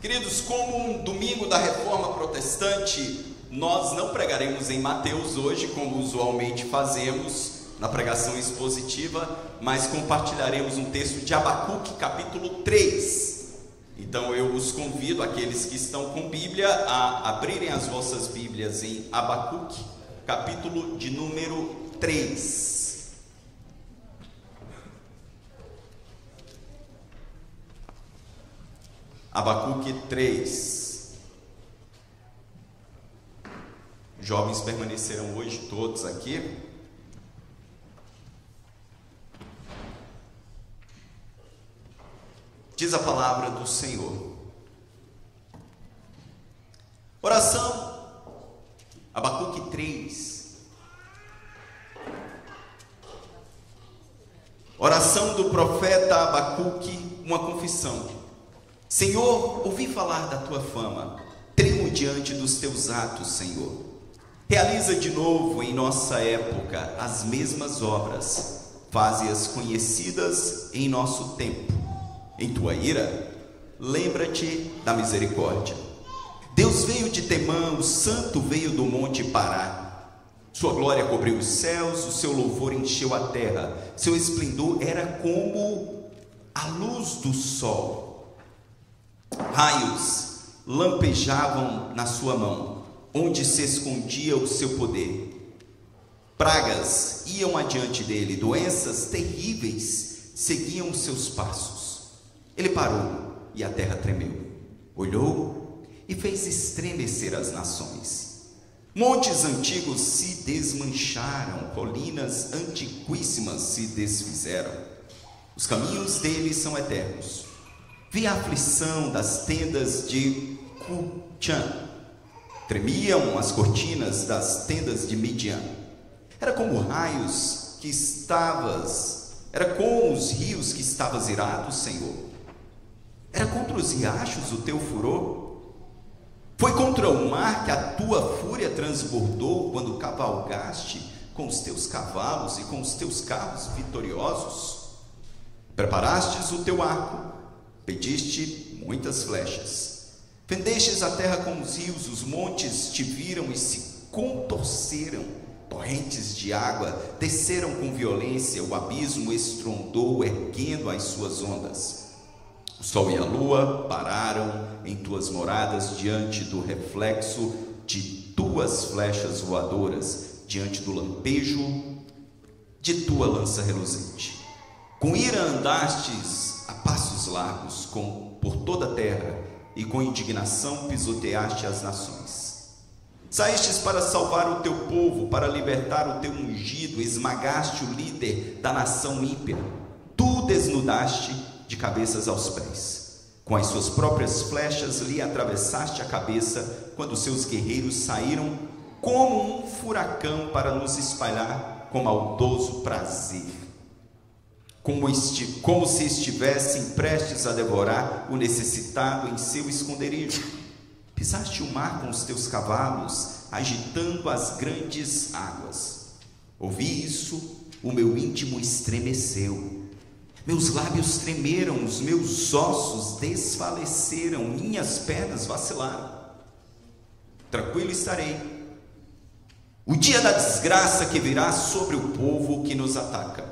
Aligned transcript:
Queridos, 0.00 0.40
como 0.40 0.78
um 0.78 1.04
domingo 1.04 1.46
da 1.46 1.58
reforma 1.58 2.14
protestante, 2.14 3.34
nós 3.50 3.92
não 3.92 4.08
pregaremos 4.14 4.70
em 4.70 4.78
Mateus 4.78 5.36
hoje, 5.36 5.68
como 5.68 5.98
usualmente 5.98 6.64
fazemos 6.64 7.66
na 7.78 7.86
pregação 7.86 8.34
expositiva, 8.38 9.38
mas 9.60 9.88
compartilharemos 9.88 10.78
um 10.78 10.86
texto 10.86 11.22
de 11.22 11.34
Abacuque, 11.34 11.92
capítulo 11.98 12.62
3. 12.62 13.56
Então 13.98 14.34
eu 14.34 14.54
os 14.54 14.72
convido, 14.72 15.22
aqueles 15.22 15.66
que 15.66 15.76
estão 15.76 16.08
com 16.10 16.30
Bíblia, 16.30 16.66
a 16.66 17.28
abrirem 17.28 17.68
as 17.68 17.86
vossas 17.86 18.26
Bíblias 18.26 18.82
em 18.82 19.04
Abacuque, 19.12 19.84
capítulo 20.26 20.96
de 20.96 21.10
número 21.10 21.76
3. 22.00 22.89
Abacuque 29.40 29.94
3. 30.10 31.14
Jovens 34.20 34.60
permaneceram 34.60 35.34
hoje 35.34 35.66
todos 35.70 36.04
aqui. 36.04 36.58
Diz 42.76 42.92
a 42.92 42.98
palavra 42.98 43.50
do 43.52 43.66
Senhor. 43.66 44.36
Oração, 47.22 48.10
Abacuque 49.14 49.70
3. 49.70 50.58
Oração 54.76 55.34
do 55.34 55.48
profeta 55.48 56.24
Abacuque, 56.24 57.22
uma 57.24 57.38
confissão. 57.38 58.19
Senhor, 58.92 59.64
ouvi 59.64 59.86
falar 59.86 60.26
da 60.26 60.38
tua 60.38 60.58
fama, 60.58 61.14
tremo 61.54 61.88
diante 61.90 62.34
dos 62.34 62.56
teus 62.56 62.90
atos, 62.90 63.28
Senhor. 63.28 63.84
Realiza 64.48 64.96
de 64.96 65.10
novo 65.10 65.62
em 65.62 65.72
nossa 65.72 66.18
época 66.18 66.96
as 66.98 67.22
mesmas 67.22 67.82
obras, 67.82 68.72
faze-as 68.90 69.46
conhecidas 69.46 70.70
em 70.74 70.88
nosso 70.88 71.36
tempo. 71.36 71.72
Em 72.36 72.52
tua 72.52 72.74
ira, 72.74 73.32
lembra-te 73.78 74.72
da 74.84 74.92
misericórdia. 74.92 75.76
Deus 76.56 76.82
veio 76.82 77.08
de 77.08 77.22
Temã, 77.22 77.74
o 77.78 77.84
santo 77.84 78.40
veio 78.40 78.70
do 78.70 78.84
monte 78.84 79.22
Pará. 79.22 80.10
Sua 80.52 80.72
glória 80.72 81.06
cobriu 81.06 81.38
os 81.38 81.46
céus, 81.46 82.04
o 82.06 82.12
seu 82.12 82.32
louvor 82.32 82.72
encheu 82.72 83.14
a 83.14 83.28
terra. 83.28 83.72
Seu 83.96 84.16
esplendor 84.16 84.78
era 84.80 85.06
como 85.06 86.10
a 86.52 86.66
luz 86.66 87.20
do 87.22 87.32
sol 87.32 88.09
Raios 89.38 90.30
lampejavam 90.66 91.94
na 91.94 92.06
sua 92.06 92.36
mão, 92.36 92.84
onde 93.14 93.44
se 93.44 93.62
escondia 93.62 94.36
o 94.36 94.46
seu 94.46 94.70
poder. 94.70 95.56
Pragas 96.36 97.24
iam 97.26 97.56
adiante 97.56 98.02
dele, 98.02 98.36
doenças 98.36 99.06
terríveis 99.06 100.32
seguiam 100.34 100.92
seus 100.92 101.28
passos. 101.28 102.10
Ele 102.56 102.70
parou 102.70 103.34
e 103.54 103.62
a 103.62 103.68
terra 103.68 103.96
tremeu. 103.96 104.50
Olhou 104.96 105.82
e 106.08 106.14
fez 106.14 106.46
estremecer 106.46 107.34
as 107.34 107.52
nações. 107.52 108.30
Montes 108.94 109.44
antigos 109.44 110.00
se 110.00 110.42
desmancharam, 110.42 111.70
colinas 111.74 112.52
antiquíssimas 112.52 113.60
se 113.60 113.88
desfizeram. 113.88 114.72
Os 115.56 115.66
caminhos 115.66 116.20
dele 116.20 116.52
são 116.52 116.76
eternos 116.76 117.49
Vi 118.12 118.26
a 118.26 118.32
aflição 118.32 119.12
das 119.12 119.44
tendas 119.44 120.08
de 120.08 120.58
Cuchan. 120.84 121.62
Tremiam 122.66 123.38
as 123.38 123.52
cortinas 123.52 124.24
das 124.24 124.66
tendas 124.66 125.08
de 125.08 125.16
Midian. 125.16 125.62
Era 126.40 126.52
como 126.52 126.80
raios 126.80 127.76
que 127.80 127.88
estavas, 127.88 129.34
era 129.52 129.76
com 129.76 130.12
os 130.12 130.32
rios 130.32 130.72
que 130.72 130.80
estavas 130.80 131.28
irado, 131.28 131.72
Senhor. 131.72 132.16
Era 133.32 133.46
contra 133.46 133.76
os 133.76 133.92
riachos 133.92 134.50
o 134.50 134.62
teu 134.62 134.80
furor. 134.80 135.60
Foi 136.58 136.72
contra 136.72 137.08
o 137.08 137.30
mar 137.30 137.64
que 137.64 137.70
a 137.70 137.92
tua 137.92 138.38
fúria 138.38 138.70
transbordou 138.70 139.70
quando 139.70 139.98
cavalgaste 139.98 141.12
com 141.32 141.46
os 141.46 141.60
teus 141.60 141.86
cavalos 141.86 142.58
e 142.58 142.64
com 142.64 142.80
os 142.80 142.94
teus 142.94 143.20
carros 143.20 143.68
vitoriosos. 143.76 144.96
Preparastes 145.76 146.50
o 146.50 146.64
teu 146.64 146.82
arco 146.82 147.39
Pediste 147.84 148.78
muitas 148.84 149.24
flechas. 149.24 150.00
Fendestes 150.46 151.02
a 151.02 151.10
terra 151.12 151.38
com 151.38 151.60
os 151.60 151.76
rios, 151.76 152.08
os 152.08 152.22
montes 152.22 152.92
te 152.92 153.02
viram 153.02 153.50
e 153.52 153.56
se 153.56 154.06
contorceram. 154.10 155.24
Torrentes 155.68 156.36
de 156.36 156.52
água 156.52 157.00
desceram 157.20 157.72
com 157.76 157.94
violência, 157.94 158.62
o 158.62 158.74
abismo 158.74 159.32
estrondou, 159.32 160.24
erguendo 160.24 160.90
as 160.90 161.04
suas 161.04 161.40
ondas. 161.40 162.06
O 162.80 162.82
sol 162.82 163.10
e 163.10 163.16
a 163.16 163.24
lua 163.24 163.86
pararam 163.88 164.68
em 164.84 164.96
tuas 164.96 165.30
moradas 165.30 165.96
diante 165.96 166.44
do 166.44 166.60
reflexo 166.60 167.54
de 167.86 168.32
tuas 168.34 168.86
flechas 168.86 169.42
voadoras, 169.42 170.40
diante 170.48 170.80
do 170.80 170.92
lampejo 170.92 171.94
de 172.80 173.02
tua 173.02 173.26
lança 173.26 173.62
reluzente. 173.62 174.40
Com 174.98 175.14
ira 175.14 175.42
andastes 175.42 176.49
a 176.70 176.74
passos 176.74 177.26
largos 177.26 177.86
com, 177.86 178.38
por 178.40 178.56
toda 178.58 178.86
a 178.86 178.94
terra, 178.94 179.34
e 179.74 179.84
com 179.84 180.02
indignação 180.02 180.88
pisoteaste 180.88 181.66
as 181.66 181.82
nações. 181.82 182.50
Saístes 183.28 183.78
para 183.78 184.02
salvar 184.02 184.50
o 184.50 184.60
teu 184.60 184.74
povo, 184.86 185.28
para 185.28 185.46
libertar 185.46 186.08
o 186.08 186.20
teu 186.20 186.32
ungido, 186.32 187.00
esmagaste 187.00 187.84
o 187.84 187.92
líder 187.92 188.58
da 188.60 188.72
nação 188.72 189.22
ímpia. 189.22 189.56
Tu 190.16 190.42
desnudaste 190.46 191.34
de 191.68 191.76
cabeças 191.76 192.26
aos 192.26 192.50
pés. 192.50 193.20
Com 193.44 193.56
as 193.56 193.66
suas 193.66 193.88
próprias 193.88 194.42
flechas 194.42 195.00
lhe 195.00 195.22
atravessaste 195.22 196.02
a 196.02 196.04
cabeça, 196.04 196.92
quando 196.96 197.16
seus 197.16 197.44
guerreiros 197.44 197.94
saíram 197.94 198.58
como 199.00 199.60
um 199.60 199.66
furacão 199.66 200.48
para 200.52 200.74
nos 200.74 200.98
espalhar 200.98 201.88
com 201.90 202.02
maldoso 202.02 202.80
prazer 202.80 203.59
como, 204.82 205.08
esti, 205.08 205.46
como 205.60 205.86
se 205.86 206.04
estivessem 206.04 206.90
prestes 206.90 207.46
a 207.46 207.52
devorar 207.52 208.28
o 208.30 208.36
necessitado 208.36 209.28
em 209.28 209.36
seu 209.36 209.68
esconderijo. 209.68 210.42
Pisaste 211.14 211.62
o 211.62 211.70
mar 211.70 212.00
com 212.00 212.08
os 212.08 212.24
teus 212.24 212.46
cavalos, 212.46 213.40
agitando 213.52 214.28
as 214.30 214.56
grandes 214.56 215.34
águas. 215.34 216.14
Ouvi 216.58 217.04
isso, 217.04 217.66
o 217.82 217.92
meu 217.92 218.16
íntimo 218.16 218.58
estremeceu. 218.58 219.80
Meus 220.46 220.70
lábios 220.70 221.18
tremeram, 221.18 221.84
os 221.84 222.00
meus 222.00 222.54
ossos 222.54 223.20
desfaleceram, 223.20 224.44
minhas 224.44 225.00
pernas 225.00 225.46
vacilaram. 225.46 226.18
Tranquilo 227.50 227.90
estarei. 227.90 228.38
O 229.84 229.94
dia 229.94 230.20
da 230.22 230.32
desgraça 230.32 231.06
que 231.06 231.20
virá 231.20 231.52
sobre 231.52 231.96
o 231.96 232.08
povo 232.10 232.62
que 232.62 232.74
nos 232.74 232.96
ataca 232.96 233.49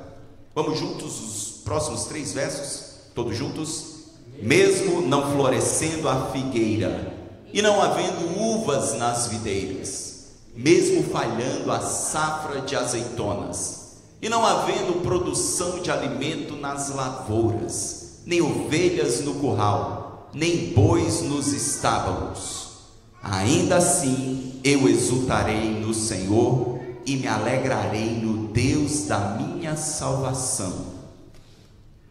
Vamos 0.61 0.77
juntos 0.77 1.21
os 1.21 1.61
próximos 1.63 2.03
três 2.03 2.33
versos? 2.33 2.95
Todos 3.15 3.37
juntos? 3.37 3.93
Mesmo 4.41 4.99
não 4.99 5.31
florescendo 5.31 6.09
a 6.09 6.31
figueira, 6.33 7.13
e 7.53 7.61
não 7.61 7.81
havendo 7.81 8.37
uvas 8.37 8.93
nas 8.95 9.27
videiras, 9.27 10.25
mesmo 10.53 11.03
falhando 11.03 11.71
a 11.71 11.79
safra 11.79 12.59
de 12.59 12.75
azeitonas, 12.75 13.99
e 14.21 14.27
não 14.27 14.45
havendo 14.45 15.01
produção 15.01 15.79
de 15.79 15.91
alimento 15.91 16.57
nas 16.57 16.93
lavouras, 16.93 18.19
nem 18.25 18.41
ovelhas 18.41 19.21
no 19.21 19.35
curral, 19.35 20.29
nem 20.33 20.73
bois 20.73 21.21
nos 21.21 21.53
estábulos, 21.53 22.67
ainda 23.23 23.77
assim 23.77 24.59
eu 24.61 24.89
exultarei 24.89 25.69
no 25.79 25.93
Senhor 25.93 26.78
e 27.05 27.17
me 27.17 27.27
alegrarei 27.27 28.19
no 28.21 28.47
Deus 28.47 29.05
da 29.05 29.19
minha 29.19 29.75
salvação. 29.75 30.99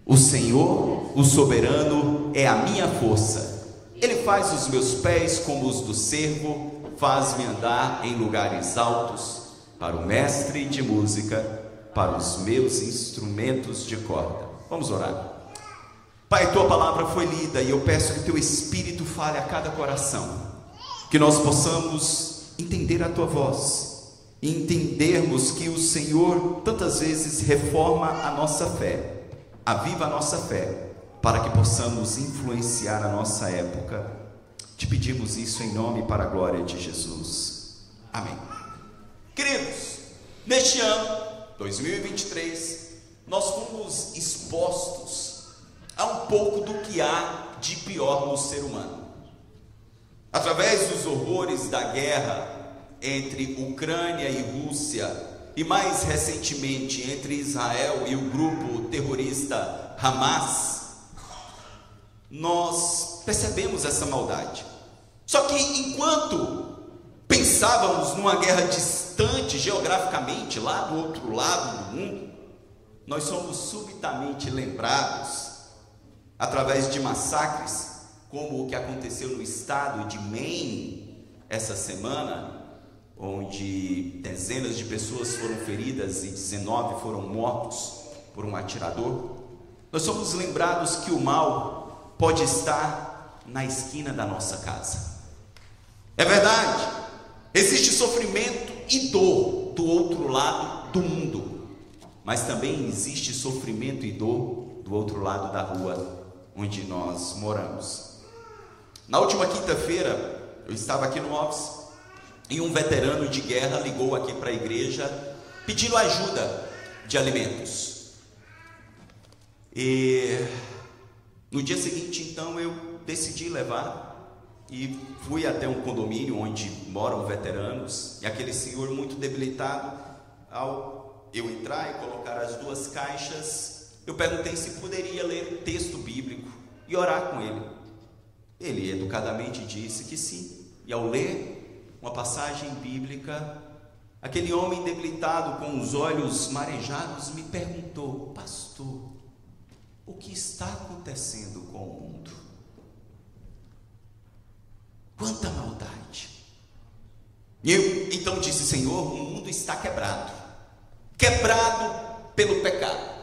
O 0.05 0.17
Senhor, 0.17 1.13
o 1.15 1.23
soberano, 1.23 2.31
é 2.35 2.47
a 2.47 2.57
minha 2.63 2.89
força. 2.89 3.67
Ele 3.95 4.23
faz 4.23 4.53
os 4.53 4.69
meus 4.69 4.95
pés 4.95 5.41
como 5.41 5.69
os 5.69 5.83
do 5.83 5.93
servo, 5.93 6.73
faz-me 6.97 7.45
andar 7.45 8.01
em 8.05 8.17
lugares 8.17 8.79
altos, 8.79 9.43
para 9.79 9.97
o 9.97 10.07
mestre 10.07 10.65
de 10.65 10.83
música, 10.83 11.63
para 11.95 12.17
os 12.17 12.39
meus 12.39 12.81
instrumentos 12.81 13.87
de 13.87 13.97
corda. 13.99 14.49
Vamos 14.71 14.91
orar. 14.91 15.35
Pai, 16.29 16.53
tua 16.53 16.67
palavra 16.67 17.07
foi 17.07 17.27
lida 17.27 17.61
e 17.61 17.71
eu 17.71 17.81
peço 17.81 18.15
que 18.15 18.25
teu 18.25 18.37
espírito 18.37 19.05
fale 19.05 19.39
a 19.39 19.43
cada 19.43 19.71
coração, 19.71 20.29
que 21.11 21.19
nós 21.19 21.39
possamos 21.39 22.45
entender 22.59 23.03
a 23.03 23.09
tua 23.09 23.27
voz 23.27 23.98
e 24.41 24.51
entendermos 24.51 25.53
que 25.53 25.69
o 25.69 25.79
Senhor 25.79 26.63
tantas 26.65 27.01
vezes 27.01 27.41
reforma 27.41 28.09
a 28.09 28.31
nossa 28.33 28.67
fé, 28.77 29.23
aviva 29.67 30.07
a 30.07 30.11
nossa 30.11 30.39
fé, 30.39 30.87
para 31.21 31.41
que 31.41 31.51
possamos 31.51 32.17
influenciar 32.17 33.05
a 33.05 33.09
nossa 33.09 33.51
época 33.51 34.19
Te 34.79 34.87
pedimos 34.87 35.37
isso 35.37 35.65
em 35.65 35.75
nome 35.75 36.05
para 36.07 36.23
a 36.23 36.29
glória 36.29 36.63
de 36.63 36.81
Jesus. 36.81 37.79
Amém. 38.13 38.39
Queridos, 39.35 39.99
neste 40.47 40.81
ano 40.81 41.21
2023, 41.59 42.91
nós 43.27 43.45
fomos 43.45 44.17
expostos 44.17 45.49
a 45.97 46.07
um 46.07 46.27
pouco 46.27 46.61
do 46.61 46.75
que 46.83 47.01
há 47.01 47.57
de 47.61 47.75
pior 47.75 48.29
no 48.29 48.37
ser 48.37 48.61
humano. 48.61 49.09
Através 50.33 50.91
dos 50.91 51.07
horrores 51.07 51.69
da 51.69 51.93
guerra 51.93 52.58
entre 53.01 53.57
Ucrânia 53.71 54.29
e 54.29 54.43
Rússia, 54.43 55.09
e 55.57 55.65
mais 55.65 56.05
recentemente 56.05 57.11
entre 57.11 57.35
Israel 57.35 58.05
e 58.07 58.15
o 58.15 58.31
grupo 58.31 58.89
terrorista 58.89 59.97
Hamas, 60.01 60.79
nós 62.31 63.23
percebemos 63.25 63.85
essa 63.85 64.07
maldade. 64.07 64.65
Só 65.27 65.43
que 65.43 65.57
enquanto 65.57 66.79
pensávamos 67.27 68.15
numa 68.15 68.37
guerra 68.37 68.67
distante 68.67 69.59
geograficamente, 69.59 70.61
lá 70.61 70.83
do 70.83 70.97
outro 70.97 71.35
lado 71.35 71.91
do 71.91 71.97
mundo, 71.97 72.33
nós 73.07 73.25
somos 73.25 73.57
subitamente 73.57 74.51
lembrados, 74.51 75.49
através 76.39 76.91
de 76.93 77.01
massacres, 77.01 77.89
como 78.31 78.63
o 78.63 78.69
que 78.69 78.75
aconteceu 78.75 79.31
no 79.31 79.43
estado 79.43 80.07
de 80.07 80.19
Maine 80.19 81.27
essa 81.49 81.75
semana, 81.75 82.58
onde 83.19 84.21
dezenas 84.23 84.77
de 84.77 84.85
pessoas 84.85 85.37
foram 85.37 85.57
feridas 85.57 86.23
e 86.23 86.29
19 86.29 87.01
foram 87.01 87.23
mortos 87.23 88.03
por 88.35 88.45
um 88.45 88.55
atirador. 88.55 89.39
Nós 89.91 90.03
somos 90.03 90.35
lembrados 90.35 90.97
que 90.97 91.11
o 91.11 91.21
mal 91.21 92.15
pode 92.17 92.45
estar 92.45 93.41
na 93.47 93.65
esquina 93.65 94.13
da 94.13 94.25
nossa 94.25 94.59
casa. 94.59 95.19
É 96.17 96.25
verdade, 96.25 96.89
existe 97.53 97.93
sofrimento 97.93 98.73
e 98.89 99.09
dor 99.09 99.73
do 99.75 99.85
outro 99.85 100.29
lado 100.29 100.93
do 100.93 101.01
mundo, 101.01 101.69
mas 102.25 102.43
também 102.43 102.87
existe 102.87 103.33
sofrimento 103.33 104.05
e 104.05 104.13
dor 104.13 104.83
do 104.85 104.95
outro 104.95 105.21
lado 105.21 105.53
da 105.53 105.63
rua 105.63 106.27
onde 106.57 106.85
nós 106.85 107.35
moramos. 107.37 108.19
Na 109.09 109.21
última 109.21 109.47
quinta-feira, 109.47 110.63
eu 110.67 110.75
estava 110.75 111.07
aqui 111.07 111.21
no 111.21 111.33
office 111.33 111.78
e 112.51 112.61
um 112.61 112.73
veterano 112.73 113.29
de 113.29 113.41
guerra 113.41 113.81
ligou 113.81 114.15
aqui 114.15 114.33
para 114.35 114.51
a 114.51 114.53
igreja 114.53 115.07
pedindo 115.67 115.97
ajuda 115.97 116.69
de 117.07 117.19
alimentos. 117.19 118.13
E 119.75 120.39
no 121.51 121.63
dia 121.63 121.77
seguinte, 121.77 122.23
então, 122.31 122.59
eu 122.59 122.75
decidi 123.07 123.49
levar 123.49 124.09
e 124.71 124.99
fui 125.27 125.47
até 125.47 125.67
um 125.67 125.81
condomínio 125.83 126.39
onde 126.39 126.71
moram 126.89 127.27
veteranos, 127.27 128.19
e 128.21 128.27
aquele 128.27 128.53
senhor 128.53 128.91
muito 128.91 129.15
debilitado, 129.15 129.99
ao 130.51 131.31
eu 131.33 131.51
entrar 131.51 131.91
e 131.91 132.07
colocar 132.07 132.39
as 132.39 132.57
duas 132.57 132.89
caixas, 132.89 133.93
eu 134.07 134.15
perguntei 134.15 134.57
se 134.57 134.81
poderia 134.81 135.25
ler 135.25 135.63
texto 135.65 135.99
bíblico 135.99 136.51
e 136.87 136.97
orar 136.97 137.31
com 137.31 137.41
ele. 137.41 137.63
Ele 138.61 138.91
educadamente 138.91 139.65
disse 139.65 140.05
que 140.05 140.17
sim, 140.17 140.67
e 140.87 140.93
ao 140.93 141.07
ler 141.09 141.58
uma 142.09 142.15
passagem 142.15 142.71
bíblica, 142.77 143.63
aquele 144.23 144.51
homem 144.53 144.83
debilitado 144.83 145.59
com 145.59 145.79
os 145.79 145.93
olhos 145.93 146.49
marejados 146.49 147.35
me 147.35 147.43
perguntou: 147.43 148.33
Pastor, 148.35 149.13
o 150.07 150.15
que 150.15 150.33
está 150.33 150.67
acontecendo 150.67 151.61
com 151.71 151.79
o 151.79 152.01
mundo? 152.01 152.31
Quanta 155.19 155.51
maldade! 155.51 156.31
E 157.63 157.73
eu 157.73 158.09
então 158.11 158.41
disse: 158.41 158.65
Senhor, 158.65 159.13
o 159.13 159.17
mundo 159.17 159.51
está 159.51 159.77
quebrado 159.77 160.39
quebrado 161.19 162.33
pelo 162.37 162.63
pecado. 162.63 163.19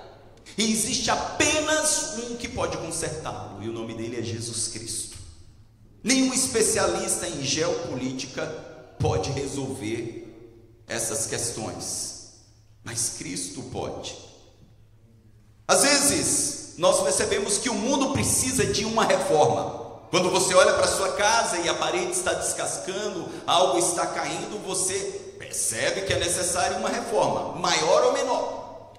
E 0.58 0.70
existe 0.70 1.10
apenas 1.10 2.18
um 2.18 2.36
que 2.36 2.50
pode 2.50 2.78
consertá-lo, 2.78 3.64
e 3.64 3.70
o 3.70 3.74
nome 3.74 3.94
dele 3.94 4.20
é 4.20 4.22
Jesus 4.22 4.68
Cristo. 4.68 5.18
Nenhum 6.04 6.34
especialista 6.34 7.26
em 7.26 7.42
geopolítica 7.42 8.75
pode 9.06 9.30
resolver 9.34 10.28
essas 10.88 11.28
questões, 11.28 12.32
mas 12.84 13.10
Cristo 13.20 13.62
pode. 13.72 14.18
Às 15.68 15.84
vezes, 15.84 16.74
nós 16.80 17.04
percebemos 17.04 17.60
que 17.60 17.70
o 17.70 17.76
mundo 17.76 18.14
precisa 18.14 18.66
de 18.66 18.84
uma 18.84 19.06
reforma. 19.06 20.00
Quando 20.10 20.32
você 20.32 20.56
olha 20.56 20.74
para 20.74 20.88
sua 20.88 21.12
casa 21.14 21.60
e 21.60 21.70
a 21.70 21.76
parede 21.76 22.14
está 22.14 22.34
descascando, 22.34 23.30
algo 23.46 23.78
está 23.78 24.08
caindo, 24.08 24.58
você 24.66 24.96
percebe 25.38 26.02
que 26.02 26.14
é 26.14 26.18
necessária 26.18 26.78
uma 26.78 26.90
reforma, 26.90 27.60
maior 27.60 28.06
ou 28.06 28.14
menor. 28.14 28.92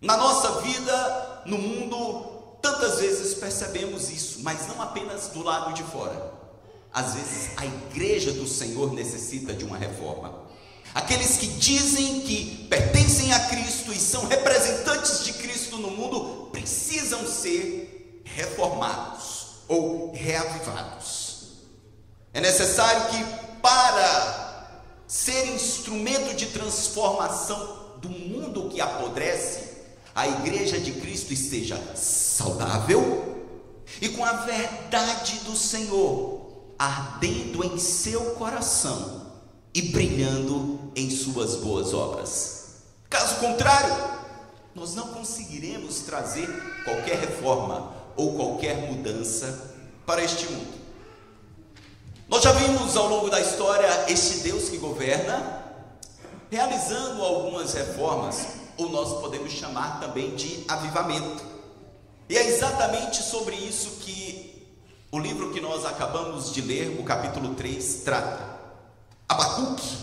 Na 0.00 0.16
nossa 0.16 0.62
vida, 0.62 1.42
no 1.46 1.58
mundo, 1.58 2.56
tantas 2.60 2.98
vezes 2.98 3.34
percebemos 3.34 4.10
isso, 4.10 4.40
mas 4.42 4.66
não 4.66 4.82
apenas 4.82 5.28
do 5.28 5.44
lado 5.44 5.74
de 5.74 5.84
fora. 5.84 6.31
Às 6.92 7.14
vezes 7.14 7.50
a 7.56 7.64
igreja 7.64 8.32
do 8.32 8.46
Senhor 8.46 8.92
necessita 8.92 9.54
de 9.54 9.64
uma 9.64 9.78
reforma. 9.78 10.42
Aqueles 10.94 11.38
que 11.38 11.46
dizem 11.46 12.20
que 12.20 12.66
pertencem 12.68 13.32
a 13.32 13.40
Cristo 13.48 13.92
e 13.92 13.98
são 13.98 14.26
representantes 14.26 15.24
de 15.24 15.32
Cristo 15.34 15.78
no 15.78 15.90
mundo 15.90 16.50
precisam 16.52 17.26
ser 17.26 18.22
reformados 18.24 19.46
ou 19.68 20.12
reavivados. 20.12 21.32
É 22.34 22.40
necessário 22.40 23.08
que, 23.08 23.24
para 23.62 24.82
ser 25.06 25.54
instrumento 25.54 26.34
de 26.34 26.46
transformação 26.46 27.96
do 27.98 28.10
mundo 28.10 28.68
que 28.68 28.80
apodrece, 28.80 29.72
a 30.14 30.28
igreja 30.28 30.78
de 30.78 30.92
Cristo 30.92 31.32
esteja 31.32 31.80
saudável 31.94 33.46
e 34.00 34.10
com 34.10 34.24
a 34.24 34.32
verdade 34.32 35.40
do 35.44 35.56
Senhor 35.56 36.41
ardendo 36.82 37.64
em 37.64 37.78
seu 37.78 38.32
coração 38.32 39.30
e 39.72 39.82
brilhando 39.82 40.80
em 40.96 41.08
suas 41.08 41.54
boas 41.54 41.94
obras. 41.94 42.82
Caso 43.08 43.36
contrário, 43.36 43.94
nós 44.74 44.92
não 44.96 45.06
conseguiremos 45.08 46.00
trazer 46.00 46.48
qualquer 46.82 47.20
reforma 47.20 47.92
ou 48.16 48.34
qualquer 48.34 48.90
mudança 48.90 49.76
para 50.04 50.24
este 50.24 50.50
mundo. 50.50 50.72
Nós 52.28 52.42
já 52.42 52.50
vimos 52.50 52.96
ao 52.96 53.06
longo 53.06 53.30
da 53.30 53.40
história 53.40 53.86
este 54.08 54.38
Deus 54.38 54.68
que 54.68 54.78
governa 54.78 55.62
realizando 56.50 57.22
algumas 57.22 57.74
reformas, 57.74 58.44
ou 58.76 58.88
nós 58.88 59.20
podemos 59.20 59.52
chamar 59.52 60.00
também 60.00 60.34
de 60.34 60.64
avivamento. 60.66 61.44
E 62.28 62.36
é 62.36 62.44
exatamente 62.48 63.22
sobre 63.22 63.54
isso 63.54 64.00
que 64.00 64.61
o 65.12 65.18
livro 65.18 65.52
que 65.52 65.60
nós 65.60 65.84
acabamos 65.84 66.50
de 66.52 66.62
ler, 66.62 66.98
o 66.98 67.04
capítulo 67.04 67.54
3, 67.54 68.00
trata. 68.02 68.58
Abacuque, 69.28 69.98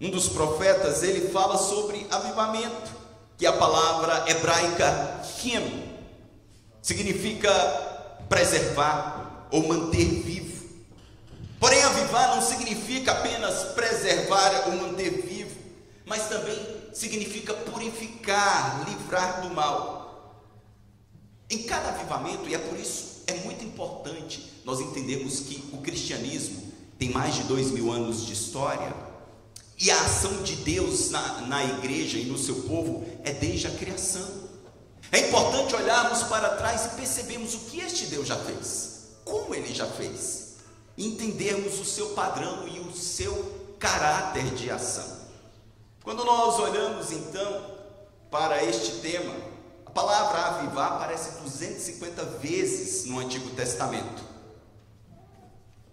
um 0.00 0.10
dos 0.10 0.28
profetas, 0.28 1.04
ele 1.04 1.28
fala 1.28 1.56
sobre 1.56 2.04
avivamento, 2.10 2.90
que 3.38 3.46
a 3.46 3.52
palavra 3.52 4.24
hebraica 4.28 5.22
kim, 5.38 5.88
significa 6.82 7.50
preservar 8.28 9.46
ou 9.52 9.68
manter 9.68 10.04
vivo. 10.04 10.68
Porém, 11.60 11.82
avivar 11.84 12.34
não 12.34 12.42
significa 12.42 13.12
apenas 13.12 13.62
preservar 13.74 14.64
ou 14.66 14.72
manter 14.72 15.22
vivo, 15.22 15.56
mas 16.04 16.28
também 16.28 16.58
significa 16.92 17.54
purificar, 17.54 18.84
livrar 18.88 19.40
do 19.40 19.50
mal. 19.54 20.03
Em 21.50 21.62
cada 21.64 21.90
avivamento, 21.90 22.48
e 22.48 22.54
é 22.54 22.58
por 22.58 22.78
isso 22.78 23.14
é 23.26 23.34
muito 23.36 23.64
importante 23.64 24.52
nós 24.64 24.80
entendermos 24.80 25.40
que 25.40 25.62
o 25.72 25.78
cristianismo 25.78 26.72
tem 26.98 27.10
mais 27.10 27.34
de 27.34 27.44
dois 27.44 27.70
mil 27.70 27.90
anos 27.90 28.26
de 28.26 28.32
história, 28.32 28.94
e 29.78 29.90
a 29.90 30.00
ação 30.00 30.42
de 30.42 30.56
Deus 30.56 31.10
na, 31.10 31.40
na 31.42 31.64
igreja 31.64 32.18
e 32.18 32.24
no 32.26 32.38
seu 32.38 32.62
povo 32.62 33.04
é 33.24 33.32
desde 33.32 33.66
a 33.66 33.70
criação. 33.70 34.44
É 35.10 35.18
importante 35.28 35.74
olharmos 35.74 36.22
para 36.24 36.56
trás 36.56 36.86
e 36.86 36.88
percebermos 36.90 37.54
o 37.54 37.58
que 37.60 37.80
este 37.80 38.06
Deus 38.06 38.28
já 38.28 38.36
fez, 38.36 39.08
como 39.24 39.54
ele 39.54 39.74
já 39.74 39.86
fez, 39.86 40.54
entendermos 40.96 41.80
o 41.80 41.84
seu 41.84 42.10
padrão 42.10 42.68
e 42.68 42.78
o 42.80 42.92
seu 42.92 43.74
caráter 43.78 44.44
de 44.54 44.70
ação. 44.70 45.24
Quando 46.04 46.24
nós 46.24 46.58
olhamos 46.58 47.10
então 47.10 47.74
para 48.30 48.64
este 48.64 49.00
tema, 49.00 49.34
palavra 49.94 50.58
avivar 50.58 50.92
aparece 50.92 51.40
250 51.42 52.24
vezes 52.40 53.06
no 53.06 53.20
Antigo 53.20 53.50
Testamento. 53.50 54.22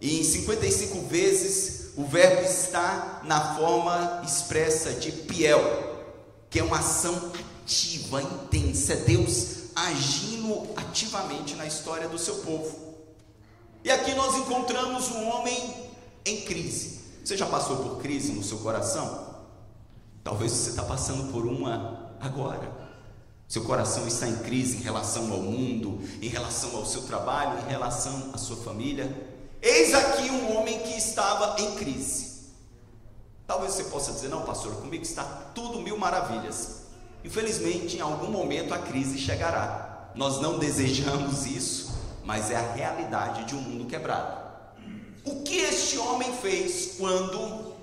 E 0.01 0.19
em 0.19 0.23
55 0.23 1.07
vezes 1.07 1.91
o 1.95 2.05
verbo 2.05 2.41
está 2.41 3.21
na 3.23 3.55
forma 3.55 4.23
expressa 4.25 4.93
de 4.93 5.11
piel, 5.11 5.59
que 6.49 6.59
é 6.59 6.63
uma 6.63 6.79
ação 6.79 7.31
ativa, 7.63 8.21
intensa, 8.21 8.93
é 8.93 8.95
Deus 8.97 9.61
agindo 9.75 10.67
ativamente 10.75 11.55
na 11.55 11.65
história 11.65 12.09
do 12.09 12.17
seu 12.17 12.35
povo. 12.39 12.95
E 13.83 13.91
aqui 13.91 14.13
nós 14.15 14.35
encontramos 14.35 15.09
um 15.11 15.27
homem 15.29 15.89
em 16.25 16.41
crise. 16.41 17.01
Você 17.23 17.37
já 17.37 17.45
passou 17.45 17.77
por 17.77 18.01
crise 18.01 18.31
no 18.31 18.43
seu 18.43 18.57
coração? 18.59 19.35
Talvez 20.23 20.51
você 20.51 20.71
está 20.71 20.83
passando 20.83 21.31
por 21.31 21.45
uma 21.45 22.15
agora. 22.19 22.80
Seu 23.51 23.65
coração 23.65 24.07
está 24.07 24.29
em 24.29 24.37
crise 24.37 24.77
em 24.77 24.79
relação 24.79 25.29
ao 25.29 25.41
mundo, 25.41 25.99
em 26.21 26.29
relação 26.29 26.73
ao 26.77 26.85
seu 26.85 27.01
trabalho, 27.01 27.59
em 27.59 27.69
relação 27.69 28.29
à 28.33 28.37
sua 28.37 28.55
família. 28.55 29.13
Eis 29.61 29.93
aqui 29.93 30.29
um 30.29 30.55
homem 30.55 30.79
que 30.79 30.97
estava 30.97 31.61
em 31.61 31.75
crise. 31.75 32.45
Talvez 33.45 33.73
você 33.73 33.83
possa 33.83 34.13
dizer: 34.13 34.29
Não, 34.29 34.43
pastor, 34.43 34.75
comigo 34.75 35.03
está 35.03 35.25
tudo 35.53 35.81
mil 35.81 35.97
maravilhas. 35.97 36.83
Infelizmente, 37.25 37.97
em 37.97 37.99
algum 37.99 38.31
momento 38.31 38.73
a 38.73 38.79
crise 38.79 39.19
chegará. 39.19 40.13
Nós 40.15 40.39
não 40.39 40.57
desejamos 40.57 41.45
isso, 41.45 41.91
mas 42.23 42.51
é 42.51 42.55
a 42.55 42.71
realidade 42.71 43.43
de 43.43 43.55
um 43.55 43.59
mundo 43.59 43.85
quebrado. 43.85 44.49
O 45.25 45.43
que 45.43 45.57
este 45.57 45.97
homem 45.97 46.31
fez 46.37 46.93
quando 46.97 47.73